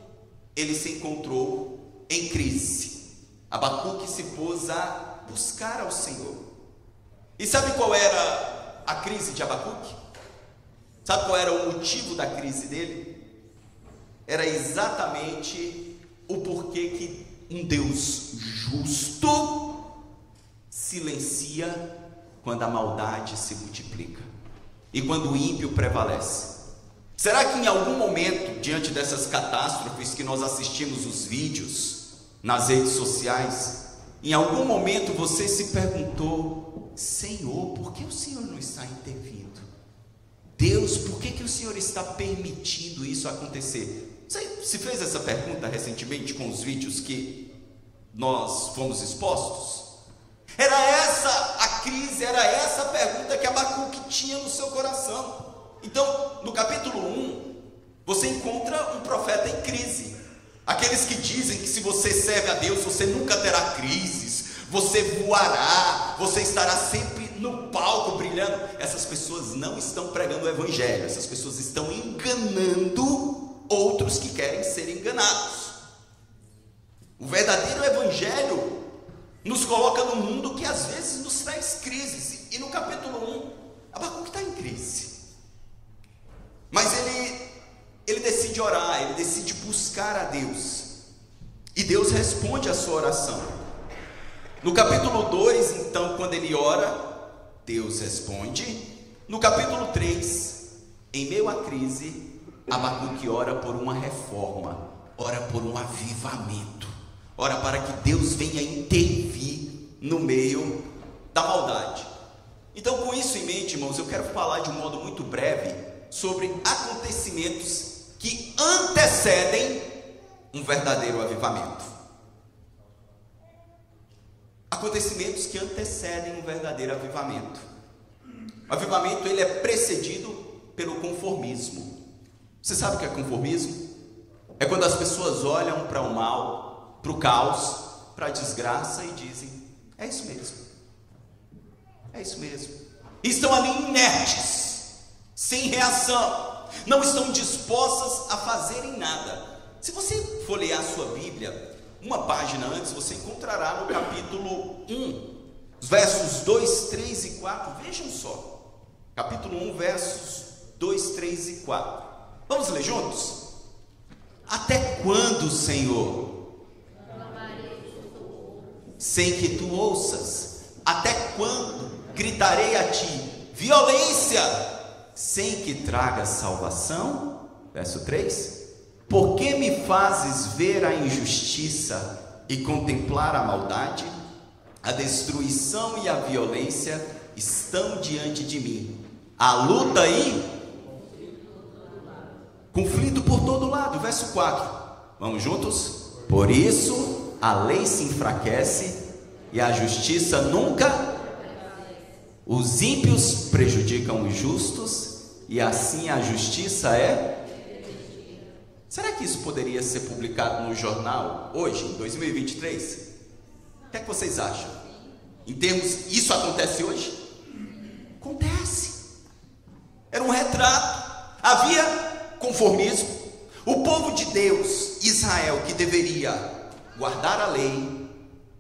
ele 0.57 0.75
se 0.75 0.93
encontrou 0.93 2.07
em 2.09 2.27
crise? 2.31 3.19
Abacuque 3.51 4.11
se 4.11 4.23
pôs 4.23 4.71
a 4.71 5.08
buscar 5.31 5.81
ao 5.81 5.91
Senhor. 5.91 6.37
E 7.39 7.47
sabe 7.47 7.73
qual 7.73 7.95
era 7.95 8.83
a 8.87 8.97
crise 8.97 9.33
de 9.33 9.43
Abacuque? 9.43 9.95
Sabe 11.05 11.25
qual 11.27 11.37
era 11.37 11.53
o 11.53 11.73
motivo 11.73 12.15
da 12.15 12.27
crise 12.27 12.67
dele? 12.67 13.17
Era 14.27 14.47
exatamente 14.47 15.97
o 16.27 16.39
porquê 16.39 16.91
que 16.91 17.27
um 17.51 17.65
Deus 17.65 18.33
justo 18.37 19.85
silencia 20.69 21.97
quando 22.43 22.63
a 22.63 22.69
maldade 22.69 23.39
se 23.39 23.55
multiplica 23.55 24.23
e 24.93 25.03
quando 25.03 25.33
o 25.33 25.37
ímpio 25.37 25.73
prevalece. 25.73 26.59
Será 27.17 27.45
que 27.45 27.59
em 27.59 27.67
algum 27.67 27.97
momento, 27.97 28.61
diante 28.61 28.91
dessas 28.91 29.27
catástrofes 29.27 30.15
que 30.15 30.23
nós 30.23 30.43
assistimos 30.43 31.05
os 31.05 31.25
vídeos 31.25 32.13
nas 32.43 32.69
redes 32.69 32.93
sociais, 32.93 33.88
em 34.23 34.33
algum 34.33 34.65
momento 34.65 35.13
você 35.13 35.47
se 35.47 35.69
perguntou: 35.69 36.93
Senhor, 36.97 37.75
por 37.75 37.93
que 37.93 38.05
o 38.05 38.13
Senhor 38.13 38.43
não 38.43 38.59
está 38.59 38.85
intervindo? 38.85 39.61
Deus, 40.57 40.99
por 40.99 41.21
que, 41.21 41.31
que 41.31 41.45
o 41.45 41.49
Senhor 41.49 41.77
está 41.77 42.03
permitindo 42.03 43.05
isso 43.05 43.29
acontecer? 43.29 44.27
Você 44.29 44.65
se 44.65 44.79
fez 44.79 45.01
essa 45.01 45.21
pergunta 45.21 45.69
recentemente 45.69 46.35
com 46.35 46.49
os 46.49 46.63
vídeos 46.63 46.99
que 47.01 47.55
nós 48.13 48.75
fomos 48.75 49.01
expostos? 49.01 49.89
Era 50.57 50.77
essa 50.77 51.29
a 51.61 51.69
crise, 51.81 52.25
era 52.25 52.45
essa 52.45 52.83
a 52.83 52.87
pergunta 52.87 53.39
que 53.39 53.47
Abacuque 53.47 54.09
tinha 54.09 54.39
no 54.39 54.51
seu 54.51 54.67
coração. 54.73 55.77
Então, 55.85 56.43
no 56.43 56.53
capítulo 56.53 56.99
1, 56.99 57.63
você 58.05 58.29
encontra 58.29 58.97
um 58.97 59.01
profeta 59.03 59.49
em 59.49 59.63
crise. 59.63 60.17
Aqueles 60.69 61.07
que 61.07 61.15
dizem 61.15 61.57
que 61.57 61.67
se 61.67 61.81
você 61.81 62.13
serve 62.13 62.51
a 62.51 62.55
Deus, 62.57 62.85
você 62.85 63.07
nunca 63.07 63.35
terá 63.39 63.71
crises, 63.71 64.45
você 64.71 65.03
voará, 65.23 66.15
você 66.19 66.43
estará 66.43 66.77
sempre 66.77 67.27
no 67.39 67.69
palco 67.69 68.19
brilhando. 68.19 68.69
Essas 68.79 69.07
pessoas 69.07 69.57
não 69.57 69.79
estão 69.79 70.09
pregando 70.09 70.45
o 70.45 70.49
Evangelho, 70.49 71.07
essas 71.07 71.25
pessoas 71.25 71.59
estão 71.59 71.91
enganando 71.91 73.65
outros 73.67 74.19
que 74.19 74.29
querem 74.29 74.63
ser 74.63 74.91
enganados. 74.91 75.69
O 77.19 77.27
verdadeiro 77.27 77.83
Evangelho 77.87 78.83
nos 79.47 79.65
coloca 79.65 80.05
no 80.05 80.17
mundo 80.17 80.55
que 80.55 80.67
às 80.67 80.85
vezes 80.89 81.25
nos 81.25 81.39
traz 81.41 81.79
crises. 81.83 82.53
E 82.53 82.59
no 82.59 82.69
capítulo 82.69 83.47
1, 83.47 83.53
Abacuque 83.95 84.29
está 84.29 84.43
em 84.43 84.53
crise. 84.53 85.19
Mas 86.71 86.93
ele, 86.99 87.58
ele 88.09 88.21
decide 88.21 88.59
orar, 88.59 89.03
ele 89.03 89.13
decide 89.15 89.53
buscar 89.53 90.17
a 90.17 90.25
Deus. 90.25 90.85
E 91.77 91.85
Deus 91.85 92.11
responde 92.11 92.67
a 92.71 92.75
sua 92.75 92.95
oração. 92.95 93.39
No 94.63 94.73
capítulo 94.73 95.25
2, 95.25 95.77
então, 95.83 96.17
quando 96.17 96.33
ele 96.33 96.55
ora, 96.55 96.91
Deus 97.67 98.01
responde. 98.01 98.97
No 99.29 99.39
capítulo 99.39 99.89
3, 99.89 100.69
em 101.13 101.29
meio 101.29 101.51
à 101.51 101.63
crise, 101.65 102.41
Abacuque 102.71 103.29
ora 103.29 103.57
por 103.57 103.75
uma 103.75 103.93
reforma, 103.93 104.89
ora 105.19 105.43
por 105.43 105.63
um 105.63 105.77
avivamento, 105.77 106.89
ora 107.37 107.57
para 107.57 107.79
que 107.79 107.93
Deus 108.01 108.33
venha 108.33 108.63
intervir 108.63 109.71
no 110.01 110.19
meio 110.19 110.83
da 111.35 111.43
maldade. 111.43 112.07
Então, 112.75 112.97
com 113.03 113.13
isso 113.13 113.37
em 113.37 113.45
mente, 113.45 113.75
irmãos, 113.75 113.99
eu 113.99 114.07
quero 114.07 114.25
falar 114.25 114.61
de 114.61 114.71
um 114.71 114.75
modo 114.75 114.99
muito 115.01 115.23
breve 115.23 115.75
sobre 116.11 116.55
acontecimentos 116.65 117.98
que 118.19 118.55
antecedem 118.59 119.83
um 120.53 120.63
verdadeiro 120.63 121.21
avivamento. 121.23 121.85
Acontecimentos 124.71 125.47
que 125.47 125.59
antecedem 125.59 126.39
um 126.39 126.43
verdadeiro 126.43 126.93
avivamento. 126.93 127.61
O 128.69 128.73
avivamento 128.75 129.27
ele 129.27 129.41
é 129.41 129.61
precedido 129.61 130.31
pelo 130.77 130.97
conformismo. 130.97 131.99
Você 132.63 132.75
sabe 132.75 132.97
o 132.97 132.99
que 132.99 133.05
é 133.05 133.09
conformismo? 133.09 133.89
É 134.61 134.67
quando 134.67 134.85
as 134.85 134.97
pessoas 134.97 135.45
olham 135.45 135.87
para 135.87 136.03
o 136.03 136.15
mal, 136.15 136.99
para 137.03 137.13
o 137.13 137.19
caos, 137.19 137.89
para 138.15 138.27
a 138.27 138.31
desgraça 138.31 139.05
e 139.05 139.13
dizem: 139.13 139.63
é 139.97 140.07
isso 140.07 140.27
mesmo. 140.27 140.57
É 142.13 142.21
isso 142.21 142.39
mesmo. 142.39 142.75
E 143.23 143.31
estão 143.31 143.53
ali 143.55 143.89
inertes 143.89 144.69
sem 145.35 145.69
reação, 145.69 146.48
não 146.87 147.03
estão 147.03 147.31
dispostas 147.33 148.31
a 148.33 148.37
fazerem 148.37 148.97
nada. 148.97 149.59
Se 149.81 149.93
você 149.93 150.21
for 150.47 150.59
ler 150.59 150.73
a 150.73 150.83
sua 150.83 151.07
Bíblia, 151.07 151.77
uma 152.03 152.25
página 152.25 152.67
antes, 152.67 152.93
você 152.93 153.15
encontrará 153.15 153.81
no 153.81 153.87
capítulo 153.87 154.85
1, 154.89 155.39
versos 155.81 156.43
2, 156.45 156.89
3 156.91 157.25
e 157.25 157.31
4. 157.41 157.85
Vejam 157.85 158.09
só. 158.09 158.61
Capítulo 159.15 159.71
1, 159.71 159.77
versos 159.77 160.45
2, 160.79 161.11
3 161.11 161.49
e 161.49 161.53
4. 161.61 162.03
Vamos 162.49 162.69
ler 162.69 162.83
juntos? 162.83 163.49
Até 164.49 164.97
quando, 165.03 165.51
Senhor? 165.51 166.29
Sem 168.99 169.33
que 169.39 169.59
tu 169.59 169.73
ouças. 169.73 170.61
Até 170.85 171.13
quando 171.37 172.15
gritarei 172.15 172.77
a 172.77 172.91
ti? 172.91 173.07
Violência! 173.55 174.78
Sem 175.19 175.63
que 175.63 175.75
traga 175.75 176.25
salvação? 176.25 177.49
Verso 177.75 178.05
3: 178.05 178.69
Por 179.09 179.35
que 179.35 179.57
me 179.57 179.85
fazes 179.85 180.55
ver 180.55 180.85
a 180.85 180.95
injustiça 180.95 182.45
e 182.49 182.59
contemplar 182.59 183.35
a 183.35 183.43
maldade? 183.43 184.05
A 184.81 184.93
destruição 184.93 186.05
e 186.05 186.09
a 186.09 186.15
violência 186.21 187.05
estão 187.35 188.01
diante 188.01 188.45
de 188.45 188.61
mim. 188.61 188.97
A 189.37 189.65
luta 189.65 190.07
e 190.07 190.41
conflito 192.73 193.21
por 193.23 193.41
todo 193.41 193.69
lado. 193.69 193.99
Verso 193.99 194.33
4. 194.33 194.71
Vamos 195.19 195.43
juntos? 195.43 196.13
Por 196.29 196.49
isso 196.49 197.35
a 197.43 197.65
lei 197.65 197.85
se 197.87 198.05
enfraquece 198.05 199.09
e 199.53 199.61
a 199.61 199.73
justiça 199.73 200.43
nunca. 200.43 201.19
Os 202.47 202.81
ímpios 202.81 203.49
prejudicam 203.51 204.27
os 204.27 204.35
justos 204.35 205.08
e 205.49 205.61
assim 205.61 206.11
a 206.11 206.21
justiça 206.21 206.95
é. 206.97 207.47
Será 208.89 209.13
que 209.13 209.25
isso 209.25 209.39
poderia 209.39 209.83
ser 209.83 210.01
publicado 210.01 210.69
no 210.69 210.75
jornal 210.75 211.51
hoje, 211.55 211.85
em 211.85 211.93
2023? 211.95 213.09
O 213.87 213.91
que 213.91 213.97
é 213.97 214.01
que 214.01 214.07
vocês 214.07 214.39
acham? 214.39 214.71
Em 215.47 215.55
termos, 215.55 216.07
isso 216.13 216.33
acontece 216.33 216.85
hoje? 216.85 217.13
Acontece. 218.21 218.99
Era 220.13 220.23
um 220.23 220.31
retrato. 220.31 221.39
Havia 221.43 221.85
conformismo. 222.39 223.09
O 223.65 223.83
povo 223.83 224.15
de 224.15 224.27
Deus, 224.27 225.03
Israel, 225.03 225.63
que 225.67 225.75
deveria 225.75 226.33
guardar 226.99 227.41
a 227.41 227.47
lei, 227.49 228.09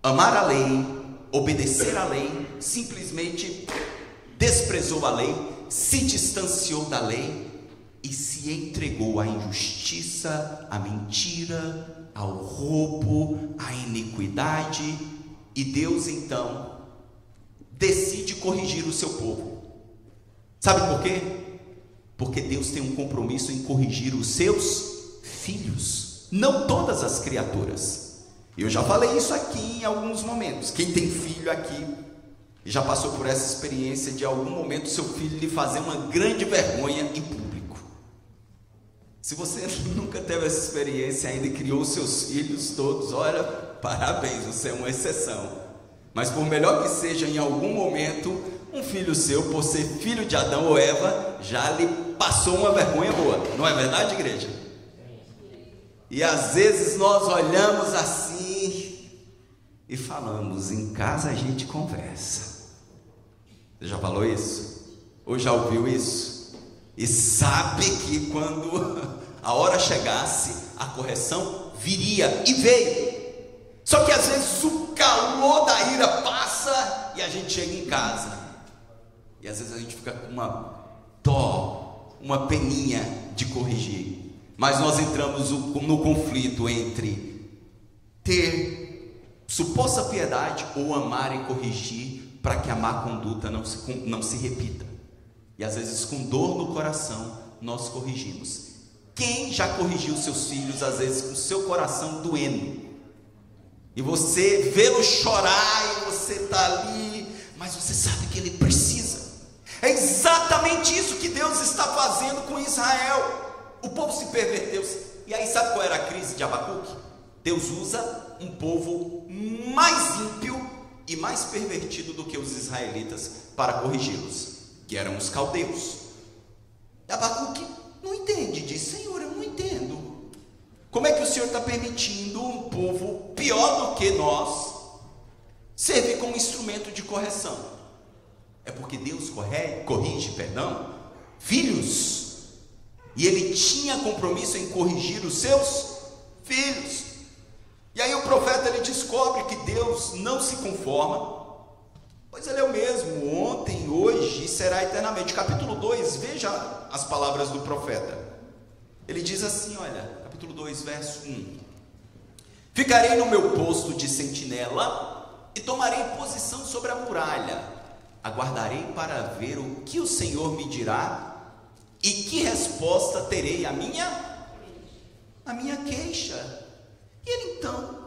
amar 0.03 0.37
a 0.37 0.47
lei, 0.47 0.85
obedecer 1.33 1.97
a 1.97 2.05
lei, 2.05 2.47
simplesmente 2.61 3.67
desprezou 4.39 5.05
a 5.05 5.11
lei, 5.11 5.35
se 5.69 5.99
distanciou 6.01 6.87
da 6.87 7.01
lei 7.01 7.47
e 8.03 8.13
se 8.13 8.51
entregou 8.51 9.21
à 9.21 9.27
injustiça, 9.27 10.67
à 10.71 10.79
mentira, 10.79 12.11
ao 12.15 12.37
roubo, 12.37 13.55
à 13.59 13.73
iniquidade, 13.73 14.99
e 15.55 15.65
Deus 15.65 16.07
então 16.09 16.79
decide 17.73 18.37
corrigir 18.37 18.87
o 18.87 18.93
seu 18.93 19.11
povo. 19.11 19.63
Sabe 20.61 20.89
por 20.93 21.03
quê? 21.03 21.21
Porque 22.17 22.41
Deus 22.41 22.69
tem 22.71 22.83
um 22.83 22.95
compromisso 22.95 23.53
em 23.53 23.63
corrigir 23.63 24.15
os 24.15 24.27
seus 24.27 25.21
filhos, 25.23 26.27
não 26.33 26.67
todas 26.67 27.05
as 27.05 27.21
criaturas. 27.21 28.27
Eu 28.57 28.69
já 28.69 28.83
falei 28.83 29.17
isso 29.17 29.33
aqui 29.33 29.79
em 29.81 29.85
alguns 29.85 30.25
momentos. 30.25 30.73
Quem 30.73 30.91
tem 30.93 31.09
filho 31.09 31.51
aqui 31.51 31.87
e 32.69 32.71
já 32.71 32.83
passou 32.83 33.13
por 33.13 33.25
essa 33.25 33.51
experiência 33.51 34.13
de 34.13 34.27
algum 34.27 34.51
momento 34.51 34.91
seu 34.91 35.05
filho 35.05 35.39
lhe 35.39 35.49
fazer 35.49 35.79
uma 35.79 35.97
grande 36.09 36.45
vergonha 36.45 37.01
em 37.15 37.23
público. 37.23 37.79
Se 39.23 39.35
você 39.35 39.67
nunca 39.97 40.21
teve 40.21 40.45
essa 40.45 40.67
experiência 40.67 41.31
ainda 41.31 41.49
criou 41.49 41.83
seus 41.83 42.25
filhos 42.25 42.73
todos, 42.73 43.15
olha, 43.15 43.43
parabéns, 43.43 44.45
você 44.45 44.69
é 44.69 44.73
uma 44.75 44.91
exceção. 44.91 45.51
Mas 46.13 46.29
por 46.29 46.45
melhor 46.45 46.83
que 46.83 46.91
seja, 46.91 47.27
em 47.27 47.39
algum 47.39 47.73
momento, 47.73 48.39
um 48.71 48.83
filho 48.83 49.15
seu, 49.15 49.45
por 49.45 49.65
ser 49.65 49.85
filho 49.85 50.27
de 50.27 50.37
Adão 50.37 50.67
ou 50.67 50.77
Eva, 50.77 51.39
já 51.41 51.71
lhe 51.71 51.89
passou 52.19 52.55
uma 52.55 52.73
vergonha 52.73 53.13
boa. 53.15 53.39
Não 53.57 53.67
é 53.67 53.73
verdade, 53.73 54.13
igreja? 54.13 54.51
E 56.11 56.23
às 56.23 56.53
vezes 56.53 56.99
nós 56.99 57.27
olhamos 57.29 57.95
assim 57.95 59.09
e 59.89 59.97
falamos: 59.97 60.71
em 60.71 60.93
casa 60.93 61.31
a 61.31 61.35
gente 61.35 61.65
conversa. 61.65 62.48
Você 63.79 63.87
já 63.87 63.99
falou 63.99 64.25
isso? 64.25 64.99
Ou 65.25 65.39
já 65.39 65.53
ouviu 65.53 65.87
isso? 65.87 66.57
E 66.97 67.07
sabe 67.07 67.85
que 67.85 68.27
quando 68.27 69.19
a 69.41 69.53
hora 69.53 69.79
chegasse, 69.79 70.71
a 70.77 70.87
correção 70.87 71.73
viria 71.79 72.43
e 72.47 72.55
veio. 72.55 73.19
Só 73.85 74.05
que 74.05 74.11
às 74.11 74.27
vezes 74.27 74.65
o 74.65 74.89
calor 74.89 75.65
da 75.65 75.93
ira 75.93 76.09
passa 76.23 77.13
e 77.17 77.23
a 77.23 77.29
gente 77.29 77.53
chega 77.53 77.73
em 77.73 77.87
casa. 77.87 78.37
E 79.41 79.49
às 79.49 79.59
vezes 79.59 79.73
a 79.73 79.79
gente 79.79 79.95
fica 79.95 80.13
com 80.13 80.33
uma 80.33 80.75
dó, 81.23 82.17
uma 82.21 82.49
peninha 82.49 83.03
de 83.37 83.47
corrigir. 83.47 84.35
Mas 84.57 84.81
nós 84.81 84.99
entramos 84.99 85.51
no 85.51 85.99
conflito 85.99 86.69
entre 86.69 87.49
ter 88.25 89.45
suposta 89.47 90.05
piedade 90.05 90.67
ou 90.75 90.93
amar 90.95 91.35
e 91.35 91.45
corrigir 91.45 92.28
para 92.49 92.61
que 92.61 92.71
a 92.71 92.75
má 92.75 93.03
conduta 93.03 93.51
não 93.51 93.63
se, 93.63 93.93
não 94.07 94.23
se 94.23 94.39
repita. 94.39 94.87
E 95.59 95.63
às 95.63 95.75
vezes, 95.75 96.07
com 96.07 96.23
dor 96.25 96.57
no 96.57 96.73
coração, 96.73 97.43
nós 97.61 97.91
corrigimos. 97.91 98.69
Quem 99.15 99.53
já 99.53 99.69
corrigiu 99.75 100.17
seus 100.17 100.47
filhos, 100.47 100.83
às 100.83 100.97
vezes, 100.97 101.21
com 101.29 101.35
seu 101.35 101.65
coração 101.65 102.23
doendo? 102.23 102.89
E 103.95 104.01
você 104.01 104.73
vê-lo 104.75 105.05
chorar 105.05 105.85
e 105.85 106.05
você 106.07 106.45
está 106.45 106.65
ali, 106.65 107.29
mas 107.59 107.75
você 107.75 107.93
sabe 107.93 108.29
que 108.29 108.39
ele 108.39 108.53
precisa. 108.53 109.29
É 109.83 109.91
exatamente 109.91 110.99
isso 110.99 111.17
que 111.17 111.29
Deus 111.29 111.61
está 111.61 111.85
fazendo 111.85 112.47
com 112.49 112.59
Israel. 112.59 113.77
O 113.83 113.91
povo 113.91 114.19
se 114.19 114.25
perverteu. 114.33 114.83
E 115.27 115.35
aí, 115.35 115.47
sabe 115.47 115.75
qual 115.75 115.83
era 115.83 115.97
a 115.97 116.07
crise 116.07 116.35
de 116.35 116.43
Abacuque? 116.43 116.97
Deus 117.45 117.69
usa 117.73 118.39
um 118.41 118.53
povo 118.53 119.27
mais 119.29 120.19
ímpio 120.21 120.68
e 121.09 121.17
mais 121.17 121.45
pervertido 121.45 122.13
do 122.13 122.25
que 122.25 122.37
os 122.37 122.53
israelitas 122.53 123.31
para 123.57 123.81
corrigi-los, 123.81 124.49
que 124.87 124.97
eram 124.97 125.17
os 125.17 125.31
caldeus. 125.31 125.97
Abacuque 127.09 127.67
não 128.03 128.15
entende, 128.15 128.61
diz: 128.61 128.83
Senhor, 128.83 129.21
eu 129.23 129.31
não 129.31 129.43
entendo. 129.43 130.29
Como 130.91 131.07
é 131.07 131.13
que 131.13 131.23
o 131.23 131.27
Senhor 131.27 131.47
está 131.47 131.61
permitindo 131.61 132.43
um 132.43 132.69
povo 132.69 133.33
pior 133.35 133.91
do 133.91 133.97
que 133.97 134.11
nós 134.13 134.75
servir 135.75 136.19
como 136.19 136.37
instrumento 136.37 136.93
de 136.93 137.03
correção? 137.03 137.59
É 138.65 138.71
porque 138.71 138.99
Deus 138.99 139.31
corre, 139.31 139.83
corrige, 139.85 140.33
perdão, 140.33 140.95
filhos. 141.39 142.27
E 143.17 143.27
ele 143.27 143.55
tinha 143.55 143.99
compromisso 143.99 144.59
em 144.59 144.69
corrigir 144.69 145.25
os 145.25 145.39
seus 145.39 145.97
filhos. 146.45 147.08
E 147.95 148.03
aí 148.03 148.15
o 148.15 148.23
profeta 148.23 148.69
ele 148.69 148.81
descobre 148.81 149.45
que 149.45 149.57
Deus 149.65 150.15
não 150.15 150.41
se 150.41 150.57
conforma, 150.57 151.47
pois 152.31 152.47
ele 152.47 152.61
é 152.61 152.63
o 152.63 152.73
mesmo, 152.73 153.35
ontem, 153.45 153.89
hoje 153.89 154.45
e 154.45 154.49
será 154.49 154.83
eternamente. 154.85 155.35
Capítulo 155.35 155.75
2, 155.77 156.17
veja 156.17 156.51
as 156.93 157.05
palavras 157.05 157.51
do 157.51 157.61
profeta. 157.61 158.17
Ele 159.07 159.23
diz 159.23 159.43
assim: 159.43 159.77
olha, 159.79 160.21
capítulo 160.23 160.53
2, 160.53 160.83
verso 160.83 161.27
1. 161.27 161.59
Ficarei 162.75 163.17
no 163.17 163.27
meu 163.27 163.53
posto 163.53 163.95
de 163.95 164.09
sentinela 164.09 165.51
e 165.55 165.61
tomarei 165.61 166.05
posição 166.17 166.65
sobre 166.65 166.91
a 166.91 166.95
muralha. 166.95 167.61
Aguardarei 168.23 168.85
para 168.95 169.23
ver 169.39 169.59
o 169.59 169.77
que 169.87 169.99
o 169.99 170.07
Senhor 170.07 170.53
me 170.53 170.69
dirá 170.69 171.37
e 172.03 172.13
que 172.13 172.43
resposta 172.43 173.23
terei 173.23 173.67
à 173.67 173.73
minha 173.73 174.29
a 175.45 175.55
minha 175.55 175.79
queixa. 175.79 176.68
E 177.29 177.31
ele 177.31 177.59
então, 177.59 177.99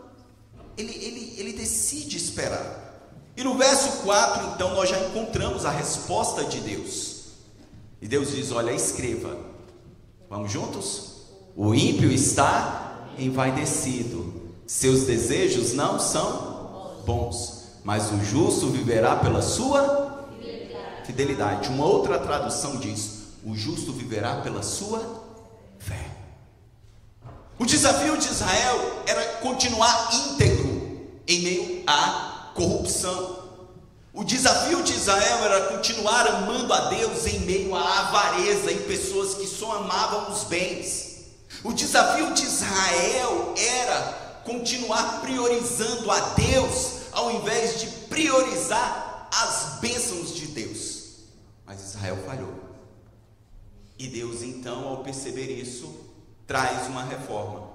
ele, 0.75 0.93
ele, 0.93 1.35
ele 1.37 1.53
decide 1.53 2.17
esperar. 2.17 2.81
E 3.37 3.43
no 3.43 3.55
verso 3.55 4.01
4, 4.01 4.55
então, 4.55 4.73
nós 4.73 4.89
já 4.89 4.99
encontramos 4.99 5.63
a 5.63 5.69
resposta 5.69 6.43
de 6.43 6.59
Deus. 6.59 7.25
E 8.01 8.07
Deus 8.07 8.31
diz: 8.31 8.51
Olha, 8.51 8.71
escreva. 8.71 9.37
Vamos 10.27 10.51
juntos? 10.51 11.11
O 11.55 11.75
ímpio 11.75 12.11
está 12.11 13.09
envaidecido, 13.19 14.51
seus 14.65 15.03
desejos 15.03 15.73
não 15.73 15.99
são 15.99 16.95
bons, 17.05 17.65
mas 17.83 18.11
o 18.11 18.23
justo 18.23 18.69
viverá 18.69 19.17
pela 19.17 19.41
sua 19.41 20.25
fidelidade. 21.05 21.69
Uma 21.69 21.85
outra 21.85 22.17
tradução 22.17 22.77
diz: 22.77 23.27
O 23.45 23.55
justo 23.55 23.93
viverá 23.93 24.41
pela 24.41 24.63
sua. 24.63 25.20
O 27.61 27.65
desafio 27.67 28.17
de 28.17 28.27
Israel 28.27 29.03
era 29.05 29.23
continuar 29.33 30.09
íntegro 30.11 31.07
em 31.27 31.41
meio 31.41 31.83
à 31.85 32.49
corrupção. 32.55 33.39
O 34.11 34.23
desafio 34.23 34.81
de 34.81 34.93
Israel 34.93 35.45
era 35.45 35.67
continuar 35.67 36.25
amando 36.27 36.73
a 36.73 36.89
Deus 36.89 37.27
em 37.27 37.41
meio 37.41 37.75
à 37.75 37.99
avareza, 37.99 38.71
em 38.71 38.81
pessoas 38.87 39.35
que 39.35 39.45
só 39.45 39.73
amavam 39.73 40.31
os 40.31 40.45
bens. 40.45 41.19
O 41.63 41.71
desafio 41.71 42.33
de 42.33 42.41
Israel 42.41 43.53
era 43.55 44.41
continuar 44.43 45.21
priorizando 45.21 46.09
a 46.09 46.19
Deus 46.29 46.93
ao 47.11 47.29
invés 47.29 47.79
de 47.79 47.87
priorizar 48.07 49.29
as 49.31 49.79
bênçãos 49.79 50.33
de 50.33 50.47
Deus. 50.47 51.03
Mas 51.63 51.79
Israel 51.79 52.17
falhou. 52.25 52.55
E 53.99 54.07
Deus, 54.07 54.41
então, 54.41 54.87
ao 54.87 55.03
perceber 55.03 55.61
isso, 55.61 56.09
traz 56.51 56.87
uma 56.87 57.05
reforma. 57.05 57.69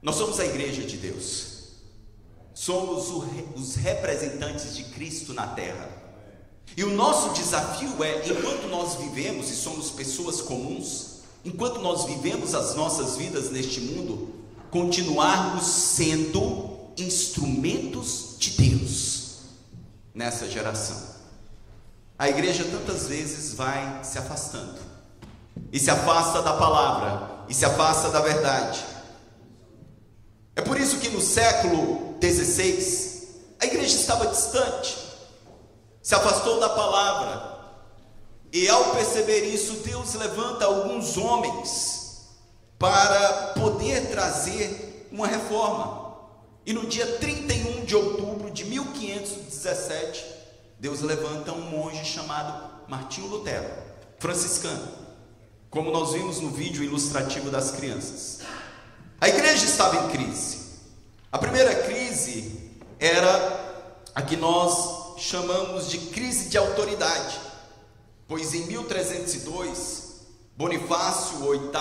Nós 0.00 0.16
somos 0.16 0.40
a 0.40 0.46
igreja 0.46 0.84
de 0.84 0.96
Deus. 0.96 1.48
Somos 2.54 3.10
os 3.54 3.74
representantes 3.74 4.74
de 4.74 4.84
Cristo 4.84 5.34
na 5.34 5.48
terra. 5.48 5.86
E 6.74 6.82
o 6.82 6.94
nosso 6.94 7.34
desafio 7.34 8.02
é, 8.02 8.26
enquanto 8.26 8.68
nós 8.68 8.94
vivemos 8.94 9.50
e 9.50 9.54
somos 9.54 9.90
pessoas 9.90 10.40
comuns, 10.40 11.18
enquanto 11.44 11.78
nós 11.82 12.06
vivemos 12.06 12.54
as 12.54 12.74
nossas 12.74 13.18
vidas 13.18 13.50
neste 13.50 13.82
mundo, 13.82 14.34
continuarmos 14.70 15.66
sendo 15.66 16.70
instrumentos 16.96 18.36
de 18.38 18.52
Deus 18.52 19.40
nessa 20.14 20.48
geração. 20.48 20.96
A 22.18 22.30
igreja 22.30 22.64
tantas 22.64 23.08
vezes 23.08 23.52
vai 23.52 24.02
se 24.02 24.16
afastando 24.16 24.78
e 25.70 25.78
se 25.78 25.90
afasta 25.90 26.40
da 26.40 26.54
palavra, 26.54 27.31
e 27.52 27.54
se 27.54 27.66
afasta 27.66 28.08
da 28.08 28.20
verdade. 28.20 28.82
É 30.56 30.62
por 30.62 30.80
isso 30.80 30.96
que 31.00 31.10
no 31.10 31.20
século 31.20 32.16
XVI 32.18 33.28
a 33.60 33.66
igreja 33.66 33.94
estava 33.94 34.26
distante, 34.26 34.96
se 36.02 36.14
afastou 36.14 36.58
da 36.58 36.70
palavra. 36.70 37.52
E 38.50 38.66
ao 38.70 38.92
perceber 38.92 39.42
isso, 39.44 39.74
Deus 39.84 40.14
levanta 40.14 40.64
alguns 40.64 41.18
homens 41.18 42.30
para 42.78 43.48
poder 43.60 44.08
trazer 44.08 45.08
uma 45.12 45.26
reforma. 45.26 46.16
E 46.64 46.72
no 46.72 46.86
dia 46.86 47.18
31 47.18 47.84
de 47.84 47.94
outubro 47.94 48.50
de 48.50 48.64
1517, 48.64 50.24
Deus 50.80 51.02
levanta 51.02 51.52
um 51.52 51.60
monge 51.60 52.02
chamado 52.02 52.88
Martinho 52.88 53.26
Lutero, 53.26 53.68
franciscano 54.18 55.01
como 55.72 55.90
nós 55.90 56.12
vimos 56.12 56.38
no 56.38 56.50
vídeo 56.50 56.84
ilustrativo 56.84 57.50
das 57.50 57.70
crianças. 57.70 58.40
A 59.18 59.26
igreja 59.26 59.64
estava 59.64 60.04
em 60.04 60.08
crise. 60.10 60.58
A 61.32 61.38
primeira 61.38 61.74
crise 61.74 62.70
era 63.00 63.88
a 64.14 64.20
que 64.20 64.36
nós 64.36 65.16
chamamos 65.16 65.88
de 65.88 65.96
crise 65.96 66.50
de 66.50 66.58
autoridade, 66.58 67.40
pois 68.28 68.52
em 68.52 68.66
1302, 68.66 70.10
Bonifácio 70.58 71.38
VIII, 71.38 71.72